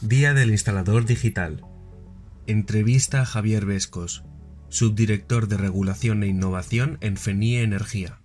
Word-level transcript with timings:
Día 0.00 0.34
del 0.34 0.50
Instalador 0.50 1.04
Digital. 1.04 1.64
Entrevista 2.46 3.22
a 3.22 3.24
Javier 3.24 3.66
Vescos, 3.66 4.22
subdirector 4.68 5.48
de 5.48 5.56
Regulación 5.56 6.22
e 6.22 6.28
Innovación 6.28 6.98
en 7.00 7.16
FENIE 7.16 7.62
Energía. 7.62 8.20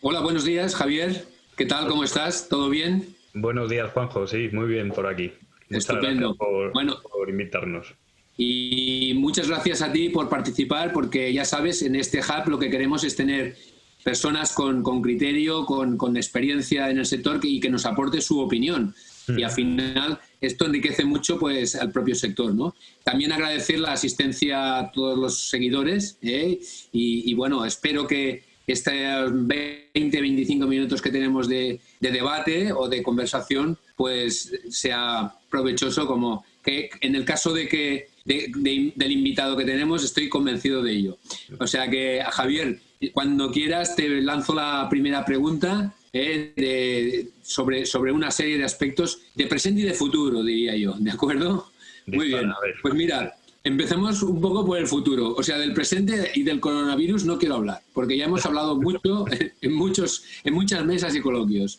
Hola, 0.00 0.20
buenos 0.20 0.44
días, 0.44 0.74
Javier. 0.74 1.26
¿Qué 1.56 1.66
tal? 1.66 1.86
¿Cómo 1.88 2.04
estás? 2.04 2.48
¿Todo 2.48 2.70
bien? 2.70 3.14
Buenos 3.34 3.68
días, 3.68 3.90
Juanjo. 3.92 4.26
Sí, 4.26 4.48
muy 4.52 4.66
bien 4.66 4.90
por 4.90 5.06
aquí. 5.06 5.32
Muchas 5.68 5.88
Estupendo. 5.88 6.34
gracias 6.34 7.02
por, 7.12 7.30
invitarnos. 7.30 7.94
Y 8.36 9.12
muchas 9.16 9.48
gracias 9.48 9.82
a 9.82 9.92
ti 9.92 10.08
por 10.08 10.28
participar, 10.28 10.92
porque 10.92 11.32
ya 11.32 11.44
sabes, 11.44 11.82
en 11.82 11.94
este 11.96 12.20
hub 12.20 12.48
lo 12.48 12.58
que 12.58 12.70
queremos 12.70 13.04
es 13.04 13.14
tener 13.14 13.56
personas 14.02 14.52
con, 14.52 14.82
criterio, 15.02 15.66
con, 15.66 16.16
experiencia 16.16 16.90
en 16.90 16.98
el 16.98 17.06
sector 17.06 17.38
y 17.42 17.60
que 17.60 17.70
nos 17.70 17.86
aporte 17.86 18.20
su 18.20 18.40
opinión. 18.40 18.94
Y 19.28 19.44
al 19.44 19.52
final 19.52 20.18
esto 20.42 20.66
enriquece 20.66 21.04
mucho 21.04 21.38
pues 21.38 21.74
al 21.76 21.90
propio 21.90 22.14
sector. 22.14 22.52
¿no? 22.54 22.74
También 23.04 23.32
agradecer 23.32 23.78
la 23.78 23.92
asistencia 23.92 24.78
a 24.78 24.92
todos 24.92 25.18
los 25.18 25.48
seguidores 25.48 26.18
¿eh? 26.20 26.60
y, 26.92 27.32
bueno, 27.34 27.64
espero 27.64 28.06
que 28.06 28.42
estos 28.66 28.92
20-25 28.92 30.66
minutos 30.66 31.00
que 31.00 31.10
tenemos 31.10 31.48
de, 31.48 31.80
debate 32.00 32.72
o 32.72 32.88
de 32.88 33.02
conversación 33.02 33.78
pues 33.96 34.52
sea 34.68 35.34
provechoso 35.50 36.06
como 36.06 36.44
que 36.62 36.90
en 37.00 37.14
el 37.14 37.24
caso 37.24 37.52
de 37.52 37.68
que 37.68 38.08
del 38.24 39.12
invitado 39.12 39.56
que 39.56 39.64
tenemos 39.64 40.04
estoy 40.04 40.28
convencido 40.28 40.82
de 40.82 40.92
ello. 40.92 41.18
O 41.58 41.66
sea 41.66 41.88
que 41.90 42.22
Javier, 42.30 42.80
cuando 43.12 43.50
quieras 43.50 43.96
te 43.96 44.08
lanzo 44.20 44.54
la 44.54 44.86
primera 44.88 45.24
pregunta 45.24 45.94
eh, 46.12 47.28
sobre, 47.42 47.86
sobre 47.86 48.12
una 48.12 48.30
serie 48.30 48.58
de 48.58 48.64
aspectos 48.64 49.20
de 49.34 49.46
presente 49.46 49.80
y 49.80 49.84
de 49.84 49.94
futuro, 49.94 50.42
diría 50.42 50.76
yo. 50.76 50.94
¿De 50.98 51.10
acuerdo? 51.10 51.70
Muy 52.06 52.28
bien. 52.28 52.50
Pues 52.82 52.94
mira, 52.94 53.36
empecemos 53.64 54.22
un 54.22 54.40
poco 54.40 54.64
por 54.64 54.78
el 54.78 54.86
futuro. 54.86 55.34
O 55.34 55.42
sea, 55.42 55.58
del 55.58 55.72
presente 55.72 56.32
y 56.34 56.42
del 56.42 56.60
coronavirus 56.60 57.24
no 57.24 57.38
quiero 57.38 57.56
hablar, 57.56 57.82
porque 57.92 58.16
ya 58.16 58.24
hemos 58.26 58.44
hablado 58.44 58.76
mucho 58.80 59.24
en, 59.60 59.72
muchos, 59.72 60.24
en 60.44 60.54
muchas 60.54 60.84
mesas 60.84 61.14
y 61.14 61.20
coloquios. 61.20 61.78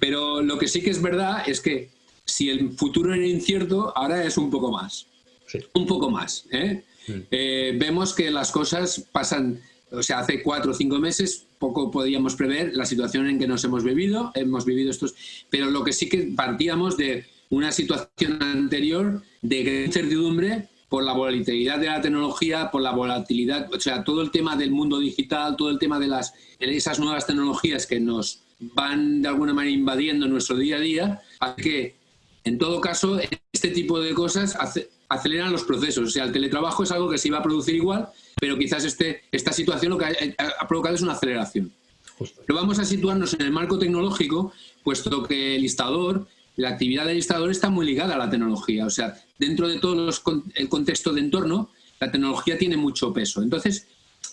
Pero 0.00 0.42
lo 0.42 0.58
que 0.58 0.68
sí 0.68 0.82
que 0.82 0.90
es 0.90 1.02
verdad 1.02 1.42
es 1.46 1.60
que 1.60 1.90
si 2.24 2.50
el 2.50 2.70
futuro 2.72 3.14
era 3.14 3.26
incierto, 3.26 3.96
ahora 3.96 4.24
es 4.24 4.36
un 4.36 4.50
poco 4.50 4.70
más. 4.70 5.06
Un 5.74 5.86
poco 5.86 6.10
más. 6.10 6.44
¿eh? 6.50 6.82
Eh, 7.30 7.76
vemos 7.78 8.14
que 8.14 8.30
las 8.30 8.50
cosas 8.50 9.06
pasan, 9.12 9.60
o 9.96 10.02
sea, 10.02 10.20
hace 10.20 10.42
cuatro 10.42 10.72
o 10.72 10.74
cinco 10.74 10.98
meses 10.98 11.46
poco 11.58 11.90
podíamos 11.90 12.34
prever 12.34 12.76
la 12.76 12.84
situación 12.84 13.28
en 13.28 13.38
que 13.38 13.46
nos 13.46 13.64
hemos 13.64 13.82
vivido, 13.82 14.30
hemos 14.34 14.64
vivido 14.64 14.90
estos, 14.90 15.14
pero 15.50 15.70
lo 15.70 15.84
que 15.84 15.92
sí 15.92 16.08
que 16.08 16.32
partíamos 16.36 16.96
de 16.96 17.26
una 17.50 17.72
situación 17.72 18.42
anterior 18.42 19.22
de 19.42 19.62
gran 19.62 19.84
incertidumbre 19.86 20.68
por 20.88 21.02
la 21.02 21.12
volatilidad 21.12 21.78
de 21.78 21.86
la 21.86 22.00
tecnología, 22.00 22.70
por 22.70 22.82
la 22.82 22.92
volatilidad, 22.92 23.72
o 23.72 23.80
sea, 23.80 24.04
todo 24.04 24.22
el 24.22 24.30
tema 24.30 24.56
del 24.56 24.70
mundo 24.70 24.98
digital, 24.98 25.56
todo 25.56 25.70
el 25.70 25.78
tema 25.78 25.98
de 25.98 26.06
las 26.06 26.34
esas 26.58 26.98
nuevas 26.98 27.26
tecnologías 27.26 27.86
que 27.86 28.00
nos 28.00 28.42
van 28.58 29.22
de 29.22 29.28
alguna 29.28 29.52
manera 29.52 29.74
invadiendo 29.74 30.26
nuestro 30.28 30.56
día 30.56 30.76
a 30.76 30.80
día, 30.80 31.22
hace 31.40 31.62
que 31.62 31.96
en 32.44 32.58
todo 32.58 32.80
caso 32.80 33.18
este 33.52 33.70
tipo 33.70 34.00
de 34.00 34.14
cosas 34.14 34.56
aceleran 35.08 35.52
los 35.52 35.64
procesos, 35.64 36.08
o 36.08 36.10
sea, 36.10 36.24
el 36.24 36.32
teletrabajo 36.32 36.84
es 36.84 36.92
algo 36.92 37.10
que 37.10 37.18
se 37.18 37.28
iba 37.28 37.38
a 37.38 37.42
producir 37.42 37.74
igual, 37.74 38.08
pero 38.38 38.58
quizás 38.58 38.84
este, 38.84 39.22
esta 39.32 39.52
situación 39.52 39.90
lo 39.90 39.98
que 39.98 40.34
ha, 40.36 40.68
provocado 40.68 40.94
es 40.94 41.02
una 41.02 41.12
aceleración. 41.12 41.72
Pero 42.18 42.58
vamos 42.58 42.78
a 42.78 42.84
situarnos 42.84 43.34
en 43.34 43.42
el 43.42 43.50
marco 43.50 43.78
tecnológico, 43.78 44.52
puesto 44.82 45.22
que 45.22 45.56
el 45.56 45.62
listador, 45.62 46.26
la 46.56 46.70
actividad 46.70 47.06
del 47.06 47.16
listador 47.16 47.50
está 47.50 47.70
muy 47.70 47.86
ligada 47.86 48.14
a 48.14 48.18
la 48.18 48.30
tecnología. 48.30 48.86
O 48.86 48.90
sea, 48.90 49.14
dentro 49.38 49.68
de 49.68 49.78
todo 49.78 50.10
el 50.54 50.68
contexto 50.68 51.12
de 51.12 51.20
entorno, 51.20 51.70
la 52.00 52.10
tecnología 52.10 52.58
tiene 52.58 52.76
mucho 52.76 53.12
peso. 53.12 53.42
Entonces, 53.42 53.86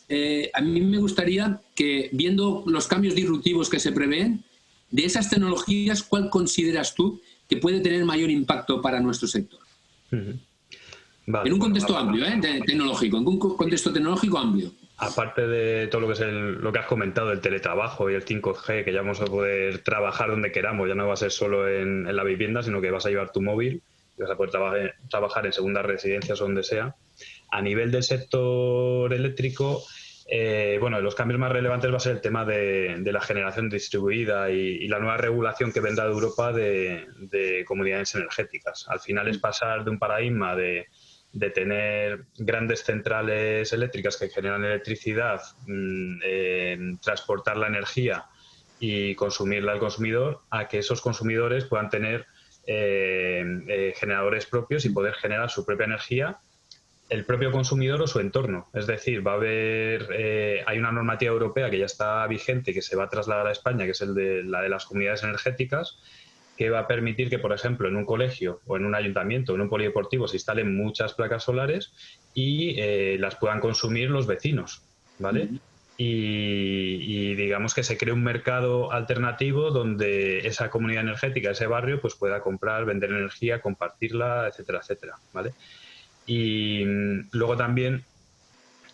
eh, 0.09 0.49
a 0.53 0.61
mí 0.61 0.81
me 0.81 0.97
gustaría 0.97 1.61
que, 1.75 2.09
viendo 2.13 2.63
los 2.67 2.87
cambios 2.87 3.15
disruptivos 3.15 3.69
que 3.69 3.79
se 3.79 3.91
prevén, 3.91 4.43
de 4.91 5.05
esas 5.05 5.29
tecnologías, 5.29 6.03
¿cuál 6.03 6.29
consideras 6.29 6.93
tú 6.93 7.21
que 7.49 7.57
puede 7.57 7.79
tener 7.79 8.03
mayor 8.05 8.29
impacto 8.29 8.81
para 8.81 8.99
nuestro 8.99 9.27
sector? 9.27 9.59
En 11.25 11.53
un 11.53 11.59
contexto 11.59 11.97
amplio, 11.97 12.25
¿eh? 12.25 12.39
tecnológico, 12.65 13.17
en 13.17 13.27
un 13.27 13.39
contexto 13.39 13.93
tecnológico 13.93 14.37
amplio. 14.37 14.71
Aparte 14.97 15.47
de 15.47 15.87
todo 15.87 16.01
lo 16.01 16.07
que 16.07 16.13
es 16.13 16.19
lo 16.19 16.71
que 16.71 16.79
has 16.79 16.85
comentado, 16.85 17.31
el 17.31 17.41
teletrabajo 17.41 18.09
y 18.09 18.13
el 18.13 18.25
5G, 18.25 18.83
que 18.83 18.93
ya 18.93 19.01
vamos 19.01 19.21
a 19.21 19.25
poder 19.25 19.79
trabajar 19.79 20.29
donde 20.29 20.51
queramos, 20.51 20.87
ya 20.87 20.95
no 20.95 21.07
va 21.07 21.13
a 21.13 21.17
ser 21.17 21.31
solo 21.31 21.67
en, 21.67 22.15
la 22.15 22.23
vivienda, 22.23 22.61
sino 22.61 22.79
que 22.79 22.91
vas 22.91 23.05
a 23.05 23.09
llevar 23.09 23.31
tu 23.31 23.41
móvil 23.41 23.81
y 24.17 24.21
vas 24.21 24.31
a 24.31 24.35
poder 24.35 24.51
trabajar, 24.51 24.95
trabajar 25.09 25.45
en 25.45 25.53
segundas 25.53 25.85
residencias 25.85 26.39
o 26.41 26.43
donde 26.45 26.63
sea. 26.63 26.95
A 27.51 27.61
nivel 27.61 27.91
del 27.91 28.03
sector 28.03 29.13
eléctrico, 29.13 29.83
eh, 30.29 30.77
bueno, 30.79 31.01
los 31.01 31.15
cambios 31.15 31.39
más 31.39 31.51
relevantes 31.51 31.91
va 31.91 31.97
a 31.97 31.99
ser 31.99 32.13
el 32.13 32.21
tema 32.21 32.45
de, 32.45 33.01
la 33.03 33.21
generación 33.21 33.69
distribuida 33.69 34.51
y, 34.51 34.87
la 34.87 34.99
nueva 34.99 35.17
regulación 35.17 35.71
que 35.71 35.81
vendrá 35.81 36.05
de 36.05 36.11
Europa 36.11 36.53
de, 36.53 37.07
de 37.17 37.65
comunidades 37.65 38.13
energéticas. 38.15 38.85
Al 38.87 38.99
final 38.99 39.27
es 39.27 39.37
pasar 39.37 39.83
de 39.83 39.91
un 39.91 39.99
paradigma 39.99 40.55
de 40.55 40.87
de 41.33 41.49
tener 41.49 42.25
grandes 42.37 42.83
centrales 42.83 43.73
eléctricas 43.73 44.17
que 44.17 44.29
generan 44.29 44.63
electricidad, 44.63 45.41
mm, 45.67 46.97
transportar 46.97 47.57
la 47.57 47.67
energía 47.67 48.25
y 48.79 49.15
consumirla 49.15 49.73
al 49.73 49.79
consumidor, 49.79 50.41
a 50.49 50.67
que 50.67 50.79
esos 50.79 51.01
consumidores 51.01 51.65
puedan 51.65 51.89
tener 51.89 52.25
eh, 52.65 53.43
eh, 53.67 53.93
generadores 53.97 54.45
propios 54.45 54.85
y 54.85 54.89
poder 54.89 55.15
generar 55.15 55.49
su 55.49 55.65
propia 55.65 55.85
energía 55.85 56.39
el 57.09 57.25
propio 57.25 57.51
consumidor 57.51 58.01
o 58.01 58.07
su 58.07 58.19
entorno. 58.19 58.69
Es 58.73 58.87
decir, 58.87 59.25
va 59.25 59.33
a 59.33 59.35
haber, 59.35 60.07
eh, 60.13 60.63
hay 60.65 60.79
una 60.79 60.91
normativa 60.91 61.31
europea 61.31 61.69
que 61.69 61.77
ya 61.77 61.85
está 61.85 62.25
vigente 62.27 62.73
que 62.73 62.81
se 62.81 62.95
va 62.95 63.03
a 63.03 63.09
trasladar 63.09 63.47
a 63.47 63.51
España, 63.51 63.85
que 63.85 63.91
es 63.91 64.01
el 64.01 64.15
de 64.15 64.43
la 64.43 64.61
de 64.61 64.69
las 64.69 64.85
comunidades 64.85 65.23
energéticas, 65.23 65.99
que 66.57 66.69
va 66.69 66.79
a 66.79 66.87
permitir 66.87 67.29
que, 67.29 67.39
por 67.39 67.53
ejemplo, 67.53 67.87
en 67.87 67.95
un 67.95 68.05
colegio 68.05 68.61
o 68.65 68.77
en 68.77 68.85
un 68.85 68.95
ayuntamiento 68.95 69.51
o 69.51 69.55
en 69.55 69.61
un 69.61 69.69
polideportivo 69.69 70.27
se 70.27 70.37
instalen 70.37 70.75
muchas 70.75 71.13
placas 71.13 71.43
solares 71.43 71.93
y 72.33 72.79
eh, 72.79 73.17
las 73.19 73.35
puedan 73.35 73.59
consumir 73.59 74.09
los 74.09 74.27
vecinos, 74.27 74.83
¿vale? 75.19 75.49
y, 75.97 77.35
digamos 77.35 77.73
que 77.73 77.83
se 77.83 77.97
cree 77.97 78.13
un 78.13 78.23
mercado 78.23 78.91
alternativo 78.91 79.71
donde 79.71 80.39
esa 80.47 80.69
comunidad 80.69 81.03
energética, 81.03 81.51
ese 81.51 81.67
barrio, 81.67 82.01
pues 82.01 82.15
pueda 82.15 82.41
comprar, 82.41 82.85
vender 82.85 83.11
energía, 83.11 83.61
compartirla, 83.61 84.47
etcétera, 84.47 84.79
etcétera, 84.79 85.15
¿vale? 85.33 85.53
Y 86.25 86.83
mm, 86.85 87.29
luego 87.31 87.57
también 87.57 88.05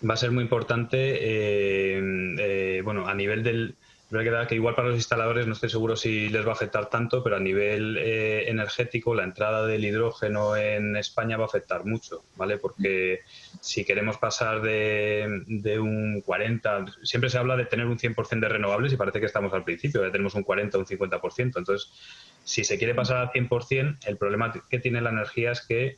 va 0.08 0.16
a 0.16 0.18
ser 0.18 0.32
muy 0.32 0.44
importante, 0.44 1.18
eh, 1.22 2.02
eh, 2.40 2.82
bueno, 2.84 3.08
a 3.08 3.14
nivel 3.14 3.44
del, 3.44 3.76
que 4.10 4.48
que 4.48 4.56
igual 4.56 4.74
para 4.74 4.88
los 4.88 4.98
instaladores 4.98 5.46
no 5.46 5.54
estoy 5.54 5.70
seguro 5.70 5.96
si 5.96 6.30
les 6.30 6.46
va 6.46 6.50
a 6.50 6.54
afectar 6.54 6.90
tanto, 6.90 7.24
pero 7.24 7.36
a 7.36 7.40
nivel 7.40 7.96
eh, 7.98 8.50
energético 8.50 9.14
la 9.14 9.24
entrada 9.24 9.68
del 9.68 9.86
hidrógeno 9.86 10.56
en 10.56 10.96
España 10.98 11.38
va 11.38 11.44
a 11.44 11.48
afectar 11.48 11.86
mucho, 11.86 12.24
¿vale? 12.36 12.58
Porque 12.58 13.20
si 13.62 13.86
queremos 13.86 14.18
pasar 14.18 14.62
de, 14.62 15.44
de 15.46 15.80
un 15.80 16.22
40, 16.22 16.86
siempre 17.04 17.30
se 17.30 17.38
habla 17.38 17.56
de 17.56 17.66
tener 17.66 17.86
un 17.86 18.00
100% 18.00 18.40
de 18.40 18.50
renovables 18.50 18.94
y 18.94 18.98
parece 18.98 19.20
que 19.20 19.28
estamos 19.28 19.54
al 19.54 19.64
principio, 19.64 20.04
ya 20.04 20.12
tenemos 20.12 20.34
un 20.34 20.44
40 20.44 20.78
o 20.78 20.82
un 20.82 20.88
50%. 20.88 21.58
Entonces, 21.58 21.92
si 22.44 22.64
se 22.64 22.80
quiere 22.80 22.96
pasar 22.96 23.18
al 23.18 23.32
100%, 23.32 23.98
el 24.08 24.18
problema 24.18 24.52
que 24.70 24.80
tiene 24.80 25.02
la 25.02 25.12
energía 25.12 25.52
es 25.52 25.62
que 25.62 25.98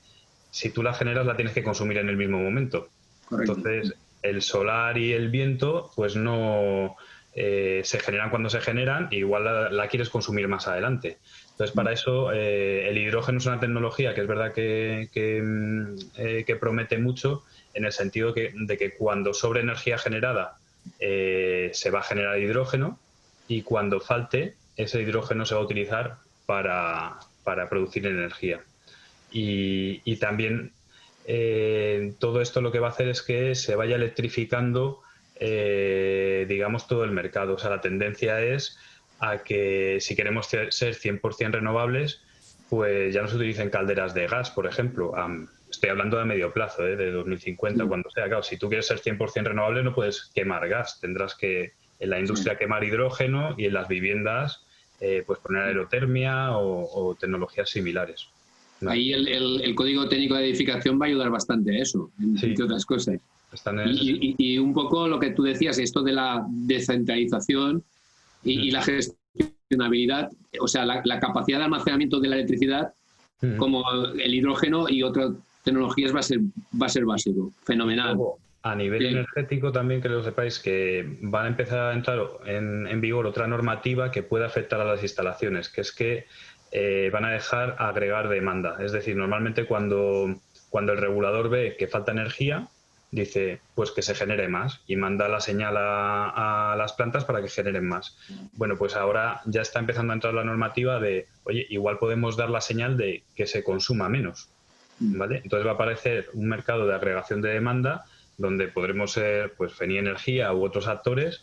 si 0.50 0.70
tú 0.70 0.84
la 0.84 0.94
generas 0.94 1.26
la 1.26 1.38
tienes 1.38 1.54
que 1.54 1.64
consumir 1.64 1.98
en 1.98 2.10
el 2.10 2.18
mismo 2.18 2.40
momento. 2.40 2.90
Entonces, 3.32 3.96
el 4.22 4.42
solar 4.42 4.98
y 4.98 5.14
el 5.14 5.30
viento, 5.30 5.92
pues 5.96 6.16
no 6.16 6.98
eh, 7.34 7.82
se 7.86 8.00
generan 8.00 8.30
cuando 8.30 8.50
se 8.50 8.60
generan 8.60 9.08
y 9.10 9.18
igual 9.18 9.76
la, 9.76 9.88
quieres 9.88 10.10
consumir 10.10 10.48
más 10.50 10.68
adelante. 10.68 11.18
Entonces, 11.52 11.74
para 11.74 11.94
eso 11.94 12.32
eh, 12.34 12.90
el 12.90 12.98
hidrógeno 12.98 13.38
es 13.38 13.46
una 13.46 13.60
tecnología 13.60 14.14
que 14.14 14.22
es 14.22 14.28
verdad 14.28 14.54
que, 14.54 15.10
que, 15.14 15.42
mm, 15.42 15.96
eh, 16.18 16.58
promete 16.60 16.98
mucho 16.98 17.44
en 17.74 17.86
el 17.86 17.94
sentido 17.94 18.34
de 18.34 18.78
que 18.78 18.96
cuando 18.96 19.34
sobre 19.34 19.62
energía 19.62 19.98
generada 19.98 20.58
se 21.00 21.90
va 21.92 22.00
a 22.00 22.04
generar 22.04 22.40
hidrógeno 22.40 23.00
y 23.48 23.62
cuando 23.62 24.02
falte, 24.02 24.56
ese 24.76 25.02
hidrógeno 25.02 25.46
se 25.46 25.56
va 25.56 25.62
a 25.62 25.64
utilizar 25.64 26.18
para, 26.46 27.20
producir 27.70 28.08
energía. 28.08 28.62
Y, 29.32 30.02
y 30.04 30.18
también 30.18 30.74
todo 32.20 32.42
esto 32.42 32.60
lo 32.60 32.74
que 32.74 32.80
va 32.80 32.88
a 32.88 32.92
hacer 32.92 33.08
es 33.08 33.22
que 33.22 33.56
se 33.56 33.76
vaya 33.76 33.96
electrificando 33.96 35.02
eh, 35.44 36.46
digamos, 36.48 36.88
todo 36.88 37.04
el 37.04 37.12
mercado. 37.12 37.56
O 37.56 37.58
sea, 37.58 37.72
la 37.72 37.82
tendencia 37.82 38.42
es 38.42 38.78
a 39.20 39.40
que 39.40 39.98
si 40.00 40.16
queremos 40.16 40.46
ser 40.46 40.70
100% 40.70 41.52
renovables, 41.52 42.22
pues 42.70 43.12
ya 43.12 43.24
no 43.24 43.28
se 43.28 43.38
utilicen 43.38 43.72
calderas 43.72 44.14
de 44.14 44.28
gas, 44.28 44.52
por 44.52 44.68
ejemplo. 44.68 45.14
estoy 45.70 45.90
hablando 45.90 46.20
de 46.20 46.26
medio 46.26 46.54
plazo, 46.54 46.88
¿eh? 46.88 46.96
de 46.96 47.12
2050, 47.12 47.88
cuando 47.88 48.10
sea. 48.12 48.28
Claro, 48.28 48.44
si 48.44 48.58
tú 48.58 48.70
quieres 48.70 48.86
ser 48.86 49.02
100% 49.02 49.44
renovable, 49.46 49.84
no 49.84 49.96
puedes 49.96 50.30
quemar 50.36 50.70
gas. 50.70 51.00
Tendrás 51.02 51.34
que 51.36 51.74
en 52.00 52.10
la 52.12 52.20
industria 52.20 52.58
quemar 52.58 52.84
hidrógeno 52.84 53.56
y 53.58 53.66
en 53.66 53.74
las 53.74 53.88
viviendas 53.88 54.64
eh, 55.00 55.24
pues 55.26 55.40
poner 55.40 55.64
aerotermia 55.64 56.56
o, 56.56 57.18
tecnologías 57.20 57.68
similares. 57.68 58.28
Ahí 58.86 59.12
el, 59.12 59.74
código 59.74 60.08
técnico 60.08 60.36
de 60.36 60.46
edificación 60.46 61.02
va 61.02 61.06
a 61.06 61.10
ayudar 61.10 61.32
bastante 61.32 61.76
a 61.76 61.82
eso, 61.82 62.12
entre 62.20 62.64
otras 62.64 62.86
cosas. 62.86 63.20
Y, 63.86 64.58
un 64.58 64.74
poco 64.74 65.08
lo 65.08 65.20
que 65.20 65.32
tú 65.32 65.44
decías, 65.44 65.78
esto 65.78 66.02
de 66.02 66.14
la 66.14 66.46
descentralización 66.48 67.84
y, 68.44 68.72
la 68.72 68.82
gestionabilidad, 68.82 70.30
o 70.60 70.68
sea, 70.68 70.86
la, 70.86 71.20
capacidad 71.20 71.60
de 71.60 71.66
almacenamiento 71.66 72.20
de 72.20 72.30
la 72.30 72.36
electricidad, 72.36 72.94
como 73.58 73.84
el 74.14 74.34
hidrógeno 74.34 74.88
y 74.88 75.04
otras 75.04 75.32
tecnologías, 75.64 76.14
va 76.14 76.20
a 76.20 76.24
ser, 76.24 76.40
va 76.80 76.86
a 76.86 76.90
ser 76.90 77.06
básico, 77.06 77.52
fenomenal. 77.64 78.18
A 78.64 78.76
nivel 78.76 79.04
energético 79.04 79.72
también 79.72 80.02
que 80.02 80.10
lo 80.10 80.24
sepáis 80.24 80.60
que 80.60 81.18
van 81.22 81.46
a 81.46 81.48
empezar 81.48 81.80
a 81.80 81.94
entrar 81.94 82.20
en, 82.46 83.02
vigor 83.02 83.26
otra 83.26 83.48
normativa 83.48 84.12
que 84.12 84.22
puede 84.22 84.46
afectar 84.46 84.80
a 84.80 84.86
las 84.86 85.02
instalaciones, 85.02 85.68
que 85.68 85.82
es 85.82 85.92
que 85.92 86.26
eh, 86.72 87.10
van 87.12 87.26
a 87.26 87.32
dejar 87.32 87.76
agregar 87.80 88.30
demanda. 88.30 88.78
Es 88.80 88.92
decir, 88.92 89.16
normalmente 89.16 89.66
cuando, 89.66 90.36
cuando 90.70 90.94
el 90.94 91.00
regulador 91.00 91.50
ve 91.50 91.76
que 91.78 91.88
falta 91.88 92.12
energía, 92.12 92.68
dice 93.12 93.60
pues 93.76 93.92
que 93.92 94.02
se 94.02 94.16
genere 94.16 94.48
más 94.48 94.82
y 94.88 94.96
manda 94.96 95.28
la 95.28 95.42
señal 95.42 95.76
a, 95.78 96.76
las 96.78 96.94
plantas 96.94 97.26
para 97.26 97.42
que 97.42 97.50
generen 97.50 97.88
más. 97.88 98.18
Bueno, 98.54 98.78
pues 98.78 98.96
ahora 98.96 99.42
ya 99.46 99.62
está 99.62 99.80
empezando 99.80 100.14
a 100.14 100.16
entrar 100.16 100.34
la 100.34 100.46
normativa 100.46 101.00
de, 101.00 101.28
oye, 101.44 101.68
igual 101.70 102.00
podemos 102.00 102.38
dar 102.38 102.50
la 102.50 102.62
señal 102.62 102.98
de 102.98 103.24
que 103.36 103.46
se 103.46 103.64
consuma 103.64 104.10
menos. 104.10 104.50
¿Vale? 105.04 105.42
Entonces 105.44 105.66
va 105.66 105.72
a 105.72 105.74
aparecer 105.74 106.30
un 106.34 106.48
mercado 106.48 106.86
de 106.86 106.94
agregación 106.94 107.42
de 107.42 107.50
demanda 107.50 108.06
donde 108.38 108.68
podremos 108.68 109.12
ser 109.12 109.54
pues 109.54 109.74
FENI 109.74 109.98
Energía 109.98 110.54
u 110.54 110.64
otros 110.64 110.88
actores 110.88 111.42